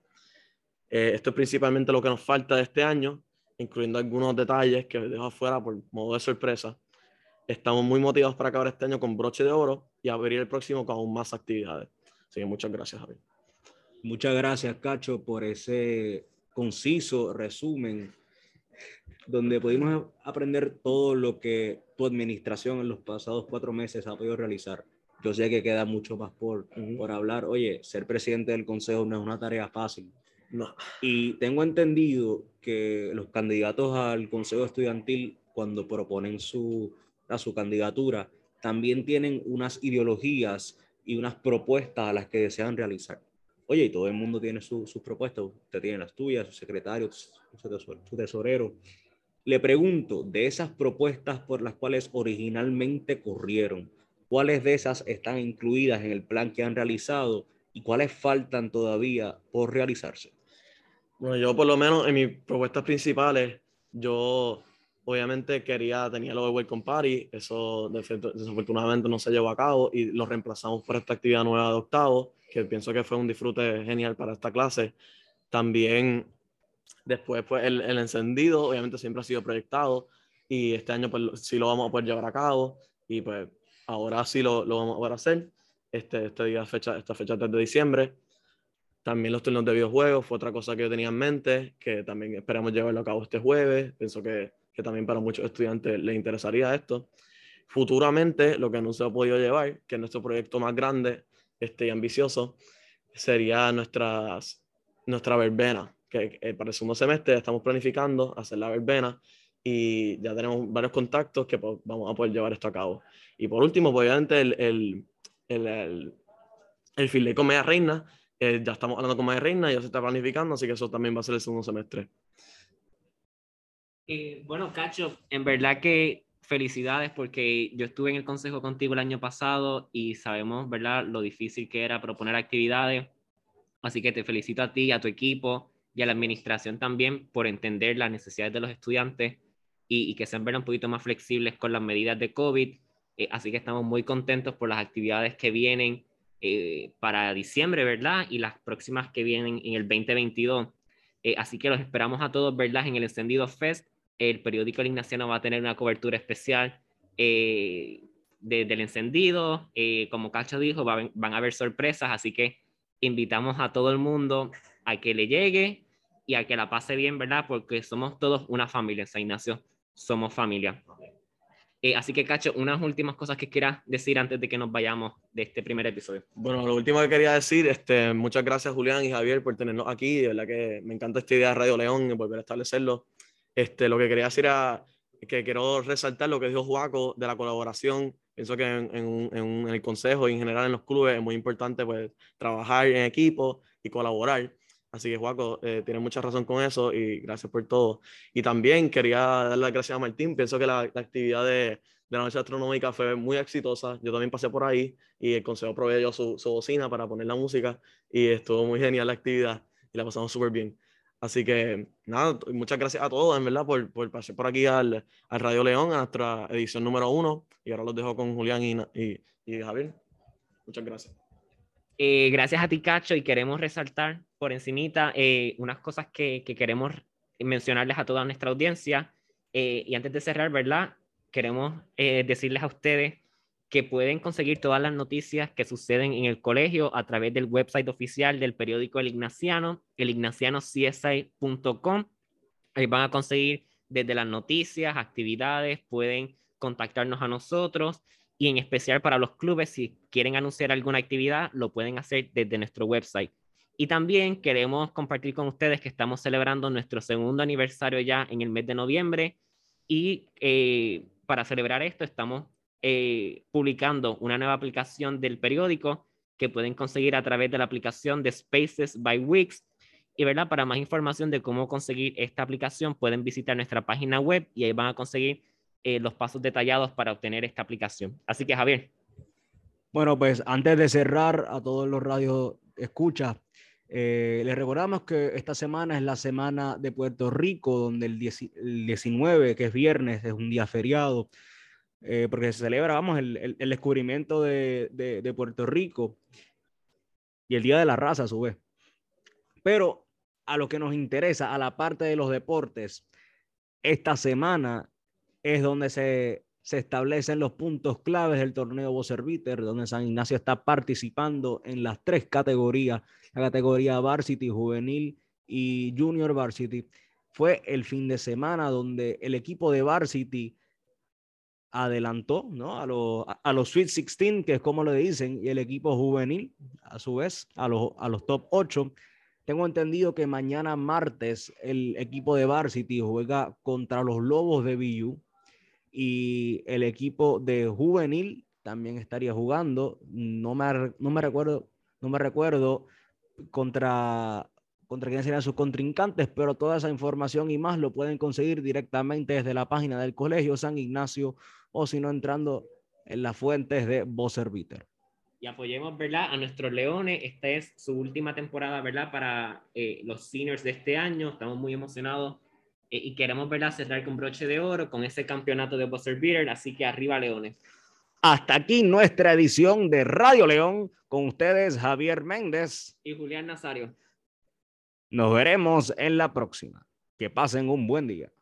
Eh, 0.90 1.12
esto 1.14 1.30
es 1.30 1.36
principalmente 1.36 1.92
lo 1.92 2.02
que 2.02 2.10
nos 2.10 2.22
falta 2.22 2.56
de 2.56 2.64
este 2.64 2.84
año 2.84 3.22
incluyendo 3.58 4.00
algunos 4.00 4.36
detalles 4.36 4.86
que 4.88 5.00
dejo 5.00 5.26
afuera 5.26 5.64
por 5.64 5.82
modo 5.92 6.14
de 6.14 6.20
sorpresa. 6.20 6.78
Estamos 7.48 7.84
muy 7.84 8.00
motivados 8.00 8.36
para 8.36 8.50
acabar 8.50 8.68
este 8.68 8.86
año 8.86 9.00
con 9.00 9.16
broche 9.16 9.44
de 9.44 9.52
oro 9.52 9.88
y 10.02 10.10
abrir 10.10 10.40
el 10.40 10.48
próximo 10.48 10.86
con 10.86 10.96
aún 10.96 11.14
más 11.14 11.34
actividades. 11.34 11.90
Así 12.28 12.40
que 12.40 12.46
muchas 12.46 12.72
gracias, 12.72 13.00
Javier. 13.00 13.20
Muchas 14.04 14.36
gracias, 14.36 14.76
Cacho, 14.78 15.24
por 15.24 15.44
ese 15.44 16.28
conciso 16.54 17.34
resumen 17.34 18.14
donde 19.28 19.60
pudimos 19.60 20.06
aprender 20.24 20.80
todo 20.84 21.16
lo 21.16 21.40
que 21.40 21.84
tu 21.98 22.06
administración 22.06 22.80
en 22.80 22.90
los 22.90 23.00
pasados 23.00 23.46
cuatro 23.50 23.74
meses 23.74 24.06
ha 24.08 24.16
podido 24.16 24.36
realizar. 24.36 24.86
yo 25.24 25.34
sé 25.34 25.50
que 25.50 25.64
queda 25.64 25.86
mucho 25.86 26.18
más 26.18 26.32
por, 26.32 26.68
por 26.98 27.12
hablar. 27.12 27.46
Oye, 27.46 27.80
ser 27.84 28.06
presidente 28.06 28.52
del 28.52 28.66
consejo 28.66 29.06
no 29.06 29.16
es 29.16 29.24
una 29.24 29.40
tarea 29.40 29.68
fácil. 29.70 30.12
No. 30.52 30.76
Y 31.02 31.34
tengo 31.34 31.64
entendido 31.64 32.46
que 32.62 33.12
los 33.14 33.28
candidatos 33.28 33.96
al 33.96 34.30
consejo 34.30 34.66
estudiantil, 34.66 35.38
cuando 35.54 35.88
proponen 35.88 36.40
su, 36.40 36.94
a 37.28 37.38
su 37.38 37.54
candidatura, 37.54 38.30
también 38.62 39.06
tienen 39.06 39.42
unas 39.46 39.84
ideologías 39.84 40.78
y 41.06 41.18
unas 41.18 41.36
propuestas 41.36 42.10
a 42.10 42.14
las 42.14 42.28
que 42.28 42.40
desean 42.40 42.76
realizar. 42.78 43.22
Oye, 43.68 43.86
y 43.86 43.90
todo 43.90 44.08
el 44.08 44.14
mundo 44.14 44.40
tiene 44.40 44.62
sus 44.62 44.92
propuestas. 45.04 45.46
Usted 45.46 45.82
tiene 45.82 45.98
las 45.98 46.14
tuyas, 46.14 46.48
su 46.48 46.54
secretario, 46.54 47.10
su 47.12 48.16
tesorero. 48.16 48.76
Le 49.44 49.60
pregunto, 49.60 50.24
de 50.24 50.48
esas 50.48 50.70
propuestas 50.70 51.40
por 51.40 51.62
las 51.62 51.76
cuales 51.76 52.10
originalmente 52.14 53.22
corrieron, 53.22 53.92
¿cuáles 54.28 54.64
de 54.64 54.74
esas 54.74 55.04
están 55.08 55.40
incluidas 55.40 56.04
en 56.04 56.12
el 56.12 56.24
plan 56.24 56.52
que 56.52 56.64
han 56.64 56.76
realizado 56.76 57.46
y 57.74 57.82
cuáles 57.82 58.12
faltan 58.12 58.72
todavía 58.72 59.38
por 59.52 59.74
realizarse? 59.74 60.35
Bueno, 61.18 61.38
yo 61.38 61.56
por 61.56 61.66
lo 61.66 61.78
menos 61.78 62.08
en 62.08 62.14
mis 62.14 62.30
propuestas 62.40 62.84
principales, 62.84 63.60
yo 63.92 64.62
obviamente 65.06 65.64
quería, 65.64 66.10
tenía 66.12 66.34
de 66.34 66.50
Welcome 66.50 66.84
Party, 66.84 67.30
eso 67.32 67.90
desafortunadamente 67.90 69.08
no 69.08 69.18
se 69.18 69.32
llevó 69.32 69.50
a 69.50 69.56
cabo 69.56 69.90
y 69.94 70.06
lo 70.06 70.26
reemplazamos 70.26 70.84
por 70.84 70.98
esta 70.98 71.14
actividad 71.14 71.44
nueva 71.44 71.70
de 71.70 71.76
octavo, 71.76 72.34
que 72.52 72.66
pienso 72.66 72.92
que 72.92 73.04
fue 73.04 73.18
un 73.18 73.28
disfrute 73.28 73.84
genial 73.86 74.16
para 74.16 74.34
esta 74.34 74.52
clase. 74.52 74.94
También 75.50 76.26
después 77.06 77.44
pues 77.44 77.64
el, 77.64 77.82
el 77.82 77.98
encendido, 77.98 78.64
obviamente 78.64 78.98
siempre 78.98 79.22
ha 79.22 79.24
sido 79.24 79.42
proyectado 79.42 80.08
y 80.50 80.74
este 80.74 80.92
año 80.92 81.10
pues 81.10 81.42
sí 81.42 81.58
lo 81.58 81.68
vamos 81.68 81.88
a 81.88 81.92
poder 81.92 82.06
llevar 82.06 82.26
a 82.26 82.32
cabo 82.32 82.78
y 83.08 83.22
pues 83.22 83.48
ahora 83.88 84.26
sí 84.26 84.42
lo, 84.42 84.66
lo 84.66 84.80
vamos 84.80 84.96
a 84.96 84.98
poder 84.98 85.14
hacer. 85.14 85.50
Este, 85.92 86.26
este 86.26 86.44
día, 86.46 86.66
fecha, 86.66 86.98
esta 86.98 87.16
fecha 87.16 87.38
3 87.38 87.52
de 87.52 87.60
diciembre. 87.60 88.14
También 89.06 89.32
los 89.32 89.42
turnos 89.42 89.64
de 89.64 89.72
videojuegos 89.72 90.26
fue 90.26 90.36
otra 90.36 90.52
cosa 90.52 90.76
que 90.76 90.82
yo 90.82 90.90
tenía 90.90 91.08
en 91.08 91.18
mente, 91.18 91.76
que 91.80 92.04
también 92.04 92.36
esperamos 92.36 92.74
llevarlo 92.74 93.00
a 93.00 93.06
cabo 93.06 93.24
este 93.24 93.40
jueves. 93.40 93.94
Pienso 93.98 94.22
que 94.22 94.52
que 94.76 94.84
también 94.84 95.06
para 95.06 95.20
muchos 95.20 95.46
estudiantes 95.46 96.00
les 96.00 96.16
interesaría 96.16 96.76
esto. 96.76 97.08
Futuramente, 97.68 98.60
lo 98.60 98.70
que 98.70 98.82
no 98.82 98.94
se 98.94 99.04
ha 99.04 99.10
podido 99.10 99.40
llevar, 99.40 99.80
que 99.88 99.96
es 99.96 100.00
nuestro 100.00 100.22
proyecto 100.22 100.60
más 100.60 100.76
grande 100.76 101.24
este, 101.60 101.88
y 101.88 101.90
ambicioso, 101.90 102.58
sería 103.14 103.72
nuestras, 103.72 104.62
nuestra 105.08 105.38
verbena, 105.38 105.96
que 106.10 106.38
eh, 106.42 106.54
para 106.54 106.70
el 106.70 106.74
segundo 106.74 106.94
semestre 106.94 107.36
estamos 107.36 107.62
planificando 107.62 108.38
hacer 108.38 108.58
la 108.58 108.70
verbena 108.70 109.20
y 109.64 110.22
ya 110.22 110.36
tenemos 110.36 110.72
varios 110.72 110.92
contactos 110.92 111.48
que 111.48 111.58
pues, 111.58 111.80
vamos 111.86 112.12
a 112.12 112.14
poder 112.14 112.34
llevar 112.34 112.52
esto 112.52 112.68
a 112.68 112.74
cabo. 112.74 113.02
Y 113.38 113.48
por 113.48 113.64
último, 113.64 113.92
pues, 113.94 114.08
obviamente, 114.08 114.42
el, 114.42 114.56
el, 114.60 115.06
el, 115.48 115.68
el, 115.68 116.14
el 116.98 117.64
Reina, 117.64 118.06
ya 118.40 118.72
estamos 118.72 118.98
hablando 118.98 119.16
con 119.16 119.26
Comedia 119.26 119.40
Reina, 119.40 119.72
ya 119.72 119.80
se 119.80 119.88
está 119.88 120.02
planificando, 120.02 120.56
así 120.56 120.66
que 120.66 120.74
eso 120.74 120.90
también 120.90 121.16
va 121.16 121.22
a 121.22 121.24
ser 121.24 121.36
el 121.36 121.42
segundo 121.42 121.64
semestre. 121.64 122.10
Eh, 124.08 124.44
bueno, 124.46 124.72
Cacho, 124.72 125.18
en 125.30 125.44
verdad 125.44 125.80
que 125.80 126.26
felicidades 126.42 127.10
porque 127.10 127.72
yo 127.76 127.86
estuve 127.86 128.12
en 128.12 128.18
el 128.18 128.24
consejo 128.24 128.62
contigo 128.62 128.94
el 128.94 129.00
año 129.00 129.20
pasado 129.20 129.90
y 129.92 130.16
sabemos, 130.16 130.70
¿verdad?, 130.70 131.06
lo 131.06 131.22
difícil 131.22 131.68
que 131.68 131.84
era 131.84 132.02
proponer 132.02 132.36
actividades. 132.36 133.08
Así 133.82 134.02
que 134.02 134.12
te 134.12 134.24
felicito 134.24 134.62
a 134.62 134.74
ti, 134.74 134.92
a 134.92 135.02
tu 135.02 135.08
equipo 135.08 135.72
y 135.96 136.02
a 136.02 136.06
la 136.06 136.12
administración 136.12 136.78
también 136.78 137.28
por 137.28 137.48
entender 137.48 137.98
las 137.98 138.12
necesidades 138.12 138.54
de 138.54 138.60
los 138.60 138.70
estudiantes 138.70 139.38
y, 139.88 140.16
que 140.16 140.26
sean 140.26 140.48
un 140.56 140.64
poquito 140.64 140.88
más 140.88 141.04
flexibles 141.04 141.58
con 141.58 141.72
las 141.72 141.82
medidas 141.82 142.18
de 142.18 142.34
COVID. 142.34 142.76
Eh, 143.18 143.28
así 143.32 143.52
que 143.52 143.58
estamos 143.58 143.84
muy 143.84 144.04
contentos 144.04 144.56
por 144.56 144.70
las 144.70 144.80
actividades 144.80 145.36
que 145.36 145.52
vienen 145.52 146.05
eh, 146.42 146.94
para 147.00 147.34
diciembre, 147.34 147.84
¿verdad? 147.84 148.28
Y 148.30 148.40
las 148.40 148.60
próximas 148.60 149.12
que 149.12 149.24
vienen 149.24 149.62
en 149.64 149.74
el 149.76 149.88
2022. 149.88 150.68
así 151.38 151.58
que 151.58 151.70
los 151.70 151.80
esperamos 151.80 152.22
a 152.22 152.32
todos, 152.32 152.56
¿verdad? 152.56 152.86
En 152.88 152.96
el 152.96 153.04
Encendido 153.04 153.48
Fest 153.48 153.88
el 154.20 154.42
periódico 154.42 154.82
El 154.82 154.88
Ignaciano 154.88 155.28
va 155.28 155.38
a 155.38 155.42
tener 155.42 155.62
una 155.62 155.76
cobertura 155.76 156.18
especial 156.18 156.80
eh, 157.18 158.04
del 158.40 158.82
encendido. 158.82 159.70
Eh, 159.76 160.08
como 160.10 160.32
Cacho 160.32 160.60
dijo, 160.60 160.84
van 160.84 161.12
a 161.34 161.38
haber 161.38 161.54
sorpresas, 161.54 162.12
así 162.12 162.32
que 162.32 162.60
invitamos 163.02 163.60
a 163.60 163.74
todo 163.74 163.92
el 163.92 163.98
mundo 163.98 164.52
a 164.86 165.00
que 165.00 165.14
le 165.14 165.28
llegue 165.28 165.84
y 166.26 166.36
a 166.36 166.48
que 166.48 166.56
la 166.56 166.70
pase 166.70 166.96
bien, 166.96 167.18
¿verdad? 167.18 167.46
Porque 167.48 167.84
somos 167.84 168.20
todos 168.20 168.46
una 168.48 168.68
familia 168.68 169.06
San 169.06 169.24
Ignacio, 169.24 169.62
somos 169.94 170.34
familia. 170.34 170.84
Eh, 171.82 171.96
así 171.96 172.14
que, 172.14 172.26
Cacho, 172.26 172.54
unas 172.56 172.82
últimas 172.82 173.16
cosas 173.16 173.38
que 173.38 173.50
quieras 173.50 173.80
decir 173.86 174.18
antes 174.18 174.40
de 174.40 174.50
que 174.50 174.58
nos 174.58 174.72
vayamos 174.72 175.14
de 175.32 175.44
este 175.44 175.62
primer 175.62 175.86
episodio. 175.86 176.24
Bueno, 176.34 176.66
lo 176.66 176.76
último 176.76 177.00
que 177.02 177.10
quería 177.10 177.34
decir, 177.34 177.68
este, 177.68 178.14
muchas 178.14 178.44
gracias 178.44 178.74
Julián 178.74 179.06
y 179.06 179.12
Javier 179.12 179.44
por 179.44 179.56
tenernos 179.56 179.88
aquí. 179.88 180.22
De 180.22 180.30
verdad 180.30 180.48
que 180.48 180.82
me 180.84 180.94
encanta 180.96 181.20
esta 181.20 181.36
idea 181.36 181.50
de 181.50 181.56
Radio 181.56 181.78
León 181.78 182.10
y 182.10 182.14
volver 182.14 182.40
a 182.40 182.42
establecerlo. 182.42 183.08
Este, 183.54 183.88
lo 183.88 183.98
que 183.98 184.08
quería 184.08 184.26
decir 184.26 184.46
era 184.46 184.86
que 185.28 185.44
quiero 185.44 185.82
resaltar 185.82 186.30
lo 186.30 186.40
que 186.40 186.48
dijo 186.48 186.64
Juaco 186.64 187.14
de 187.18 187.28
la 187.28 187.36
colaboración. 187.36 188.16
Pienso 188.34 188.58
que 188.58 188.66
en, 188.66 189.30
en, 189.32 189.68
el 189.68 189.82
consejo 189.82 190.28
y 190.28 190.34
en 190.34 190.40
general 190.40 190.66
en 190.66 190.74
los 190.74 190.84
clubes 190.84 191.16
es 191.16 191.22
muy 191.22 191.36
importante 191.36 191.86
pues, 191.86 192.12
trabajar 192.38 192.88
en 192.88 193.06
equipo 193.06 193.62
y 193.82 193.90
colaborar. 193.90 194.54
Así 194.96 195.10
que 195.10 195.18
Juaco 195.18 195.60
eh, 195.62 195.82
tiene 195.84 196.00
mucha 196.00 196.22
razón 196.22 196.46
con 196.46 196.64
eso 196.64 196.94
y 196.94 197.20
gracias 197.20 197.52
por 197.52 197.68
todo. 197.68 198.00
Y 198.34 198.42
también 198.42 198.90
quería 198.90 199.20
darle 199.20 199.58
las 199.58 199.74
gracias 199.74 199.94
a 199.94 200.00
Martín. 200.00 200.38
Pienso 200.38 200.58
que 200.58 200.66
la, 200.66 200.80
actividad 200.80 201.44
de, 201.44 201.52
de, 201.52 201.82
la 202.10 202.20
noche 202.20 202.40
astronómica 202.40 202.94
fue 202.94 203.14
muy 203.14 203.36
exitosa. 203.36 204.00
Yo 204.02 204.14
también 204.14 204.32
pasé 204.32 204.50
por 204.50 204.64
ahí 204.64 204.96
y 205.20 205.34
el 205.34 205.44
consejo 205.44 205.76
proveyó 205.76 206.14
su, 206.14 206.40
su 206.40 206.50
bocina 206.50 206.90
para 206.90 207.10
poner 207.10 207.28
la 207.28 207.36
música 207.36 207.78
y 208.10 208.28
estuvo 208.28 208.64
muy 208.66 208.80
genial 208.80 209.08
la 209.08 209.14
actividad 209.14 209.64
y 209.92 209.98
la 209.98 210.06
pasamos 210.06 210.32
súper 210.32 210.50
bien. 210.50 210.78
Así 211.20 211.44
que 211.44 211.90
nada, 212.06 212.40
muchas 212.54 212.80
gracias 212.80 213.04
a 213.04 213.10
todos, 213.10 213.38
en 213.38 213.44
verdad, 213.44 213.66
por, 213.66 213.92
por 213.92 214.10
pasar 214.10 214.34
por 214.34 214.48
aquí 214.48 214.66
al, 214.66 215.06
al, 215.28 215.40
Radio 215.42 215.62
León, 215.62 215.92
a 215.92 215.98
nuestra 215.98 216.48
edición 216.52 216.86
número 216.86 217.10
uno. 217.10 217.46
Y 217.66 217.72
ahora 217.72 217.84
los 217.84 217.96
dejo 217.96 218.16
con 218.16 218.34
Julián 218.34 218.64
y, 218.64 218.78
y, 218.94 219.20
y 219.46 219.62
Javier. 219.62 219.94
Muchas 220.66 220.86
gracias. 220.86 221.26
Eh, 221.98 222.30
gracias 222.32 222.62
a 222.62 222.68
ti, 222.68 222.82
Cacho, 222.82 223.16
y 223.16 223.22
queremos 223.22 223.60
resaltar 223.60 224.22
por 224.46 224.54
encimita 224.54 225.12
eh, 225.16 225.56
unas 225.58 225.80
cosas 225.80 226.06
que, 226.14 226.44
que, 226.46 226.54
queremos 226.54 226.94
mencionarles 227.40 227.98
a 227.98 228.06
toda 228.06 228.24
nuestra 228.26 228.52
audiencia. 228.52 229.12
Eh, 229.54 229.84
y 229.88 229.96
antes 229.96 230.14
de 230.14 230.22
cerrar, 230.22 230.52
¿verdad? 230.52 230.98
Queremos 231.32 231.82
decirles 231.98 232.62
a 232.62 232.68
ustedes 232.68 233.16
que 233.70 233.82
pueden 233.82 234.20
conseguir 234.20 234.60
todas 234.60 234.80
las 234.80 234.94
noticias 234.94 235.50
que 235.50 235.66
suceden 235.66 236.14
en 236.14 236.26
el 236.26 236.42
colegio 236.42 236.96
a 236.96 237.08
través 237.08 237.34
del 237.34 237.46
website 237.46 237.90
oficial 237.90 238.40
del 238.40 238.54
periódico 238.54 239.00
El 239.00 239.08
Ignaciano, 239.08 239.84
elignacianocsi.com. 239.98 242.06
Ahí 242.76 242.86
van 242.86 243.02
a 243.02 243.10
conseguir 243.10 243.66
desde 243.90 244.14
las 244.14 244.28
noticias, 244.28 244.96
actividades, 244.96 245.80
pueden 245.90 246.38
contactarnos 246.60 247.20
a 247.24 247.28
nosotros 247.28 248.04
y 248.38 248.50
en 248.50 248.60
especial 248.60 249.02
para 249.02 249.18
los 249.18 249.38
clubes, 249.38 249.70
si 249.70 249.98
quieren 250.12 250.36
anunciar 250.36 250.72
alguna 250.72 251.00
actividad, 251.00 251.50
lo 251.52 251.74
pueden 251.74 251.98
hacer 251.98 252.30
desde 252.32 252.60
nuestro 252.60 252.86
website. 252.86 253.32
Y 253.78 253.88
también 253.88 254.42
queremos 254.42 254.92
compartir 254.92 255.34
con 255.34 255.48
ustedes 255.48 255.82
que 255.82 255.90
estamos 255.90 256.22
celebrando 256.22 256.70
nuestro 256.70 257.02
segundo 257.02 257.44
aniversario 257.44 258.00
ya 258.00 258.26
en 258.30 258.42
el 258.42 258.50
mes 258.50 258.66
de 258.66 258.76
noviembre 258.76 259.38
y 259.88 260.30
eh, 260.40 261.06
para 261.26 261.46
celebrar 261.46 261.82
esto 261.82 262.04
estamos 262.04 262.46
eh, 262.82 263.44
publicando 263.52 264.18
una 264.18 264.38
nueva 264.38 264.54
aplicación 264.54 265.20
del 265.20 265.40
periódico 265.40 266.08
que 266.38 266.50
pueden 266.50 266.74
conseguir 266.74 267.16
a 267.16 267.24
través 267.24 267.52
de 267.52 267.58
la 267.58 267.64
aplicación 267.64 268.24
de 268.24 268.32
Spaces 268.32 269.02
by 269.02 269.20
Weeks. 269.20 269.66
Y 270.18 270.24
¿verdad? 270.24 270.48
para 270.48 270.66
más 270.66 270.78
información 270.78 271.30
de 271.30 271.42
cómo 271.42 271.68
conseguir 271.68 272.14
esta 272.16 272.44
aplicación, 272.44 272.96
pueden 272.96 273.24
visitar 273.24 273.56
nuestra 273.56 273.86
página 273.86 274.20
web 274.20 274.48
y 274.54 274.64
ahí 274.64 274.72
van 274.72 274.88
a 274.88 274.94
conseguir 274.94 275.44
eh, 275.84 276.00
los 276.00 276.14
pasos 276.14 276.42
detallados 276.42 276.92
para 276.92 277.12
obtener 277.12 277.44
esta 277.44 277.62
aplicación. 277.62 278.18
Así 278.26 278.46
que, 278.46 278.56
Javier. 278.56 278.92
Bueno, 279.92 280.18
pues 280.18 280.42
antes 280.46 280.78
de 280.78 280.88
cerrar 280.88 281.46
a 281.50 281.62
todos 281.62 281.88
los 281.88 282.02
radios 282.02 282.56
escucha, 282.78 283.38
eh, 283.88 284.42
les 284.46 284.56
recordamos 284.56 285.04
que 285.04 285.32
esta 285.36 285.56
semana 285.56 285.98
es 285.98 286.04
la 286.04 286.16
semana 286.16 286.78
de 286.78 286.92
Puerto 286.92 287.30
Rico, 287.30 287.78
donde 287.78 288.08
el, 288.08 288.20
el 288.56 288.86
19, 288.86 289.56
que 289.56 289.66
es 289.66 289.74
viernes, 289.74 290.24
es 290.24 290.34
un 290.34 290.50
día 290.50 290.68
feriado. 290.68 291.30
Eh, 292.08 292.28
porque 292.30 292.54
se 292.54 292.60
celebra, 292.60 292.94
vamos, 292.94 293.18
el, 293.18 293.58
descubrimiento 293.58 294.44
de, 294.44 295.34
Puerto 295.36 295.66
Rico 295.66 296.20
y 297.48 297.56
el 297.56 297.64
Día 297.64 297.80
de 297.80 297.86
la 297.86 297.96
Raza 297.96 298.24
a 298.24 298.28
su 298.28 298.42
vez. 298.42 298.58
Pero 299.64 300.08
a 300.46 300.58
lo 300.58 300.70
que 300.70 300.78
nos 300.78 300.94
interesa, 300.94 301.54
a 301.54 301.58
la 301.58 301.76
parte 301.76 302.06
de 302.06 302.16
los 302.16 302.30
deportes, 302.30 303.08
esta 303.82 304.18
semana 304.18 304.88
es 305.42 305.64
donde 305.64 305.90
se, 305.90 306.46
establecen 306.62 307.40
los 307.40 307.54
puntos 307.54 308.02
claves 308.04 308.40
del 308.40 308.54
torneo 308.54 308.92
Bocerviter, 308.92 309.62
donde 309.62 309.88
San 309.88 310.06
Ignacio 310.06 310.38
está 310.38 310.64
participando 310.64 311.64
en 311.66 311.82
las 311.82 312.04
tres 312.04 312.28
categorías, 312.28 313.02
la 313.36 313.42
categoría 313.42 314.00
Varsity, 314.00 314.50
Juvenil 314.50 315.20
y 315.46 315.94
Junior 315.98 316.34
Varsity. 316.34 316.88
Fue 317.32 317.62
el 317.66 317.84
fin 317.84 318.08
de 318.08 318.18
semana 318.18 318.70
donde 318.70 319.20
el 319.22 319.36
equipo 319.36 319.72
de 319.72 319.82
Varsity 319.82 320.56
adelantó 321.70 322.48
¿no? 322.50 322.80
a, 322.80 322.86
los, 322.86 323.26
a 323.44 323.54
los 323.54 323.70
Sweet 323.70 323.88
16, 323.88 324.46
que 324.46 324.54
es 324.54 324.62
como 324.62 324.86
le 324.86 324.94
dicen, 324.94 325.40
y 325.44 325.50
el 325.50 325.58
equipo 325.58 325.98
juvenil, 325.98 326.56
a 326.82 326.98
su 326.98 327.16
vez, 327.16 327.50
a 327.56 327.68
los, 327.68 327.92
a 327.98 328.08
los 328.08 328.26
top 328.26 328.48
8. 328.52 328.94
Tengo 329.44 329.66
entendido 329.66 330.16
que 330.16 330.26
mañana 330.26 330.78
martes 330.78 331.54
el 331.62 331.98
equipo 331.98 332.38
de 332.38 332.46
Varsity 332.46 333.02
juega 333.02 333.58
contra 333.62 334.02
los 334.04 334.24
Lobos 334.24 334.64
de 334.64 334.78
BU 334.78 335.22
y 335.92 336.64
el 336.66 336.84
equipo 336.84 337.40
de 337.40 337.68
juvenil 337.68 338.46
también 338.64 338.98
estaría 338.98 339.34
jugando. 339.34 340.00
No 340.08 340.56
me, 340.56 340.94
no 340.98 341.10
me 341.10 341.22
recuerdo, 341.22 341.70
no 342.00 342.08
me 342.08 342.18
recuerdo 342.18 342.88
contra 343.52 344.50
contra 344.88 345.10
quiénes 345.10 345.26
serían 345.26 345.42
sus 345.42 345.56
contrincantes, 345.56 346.28
pero 346.28 346.56
toda 346.56 346.78
esa 346.78 346.90
información 346.90 347.50
y 347.50 347.58
más 347.58 347.80
lo 347.80 347.92
pueden 347.92 348.18
conseguir 348.18 348.62
directamente 348.62 349.34
desde 349.34 349.54
la 349.54 349.68
página 349.68 350.00
del 350.00 350.14
Colegio 350.14 350.58
San 350.58 350.78
Ignacio 350.78 351.36
o 351.72 351.88
si 351.88 352.00
no 352.00 352.10
entrando 352.10 352.68
en 353.06 353.22
las 353.22 353.38
fuentes 353.38 353.88
de 353.88 354.04
Bosser 354.04 354.50
Y 355.40 355.48
apoyemos, 355.48 355.98
¿verdad? 355.98 356.32
A 356.32 356.38
nuestros 356.38 356.72
leones. 356.72 357.24
Esta 357.24 357.50
es 357.50 357.74
su 357.78 357.94
última 357.94 358.34
temporada, 358.34 358.82
¿verdad? 358.82 359.12
Para 359.12 359.64
eh, 359.74 360.02
los 360.04 360.24
seniors 360.24 360.64
de 360.64 360.72
este 360.72 360.98
año. 360.98 361.30
Estamos 361.30 361.58
muy 361.58 361.74
emocionados 361.74 362.38
eh, 362.90 362.98
y 362.98 363.16
queremos, 363.16 363.48
¿verdad? 363.50 363.72
Cerrar 363.72 364.04
con 364.04 364.18
broche 364.18 364.48
de 364.48 364.60
oro 364.60 364.90
con 364.90 365.04
ese 365.04 365.26
campeonato 365.26 365.78
de 365.78 365.86
Bosser 365.86 366.20
Beater. 366.20 366.50
Así 366.50 366.76
que 366.76 366.86
arriba, 366.86 367.20
leones. 367.20 367.58
Hasta 368.28 368.56
aquí 368.56 368.82
nuestra 368.82 369.34
edición 369.34 369.92
de 369.92 370.04
Radio 370.04 370.48
León. 370.48 370.92
Con 371.08 371.28
ustedes, 371.28 371.78
Javier 371.78 372.24
Méndez 372.24 372.98
y 373.04 373.16
Julián 373.16 373.46
Nazario. 373.46 373.96
Nos 375.12 375.32
veremos 375.32 375.94
en 375.96 376.18
la 376.18 376.34
próxima. 376.34 376.88
Que 377.20 377.30
pasen 377.30 377.70
un 377.70 377.86
buen 377.86 378.08
día. 378.08 378.34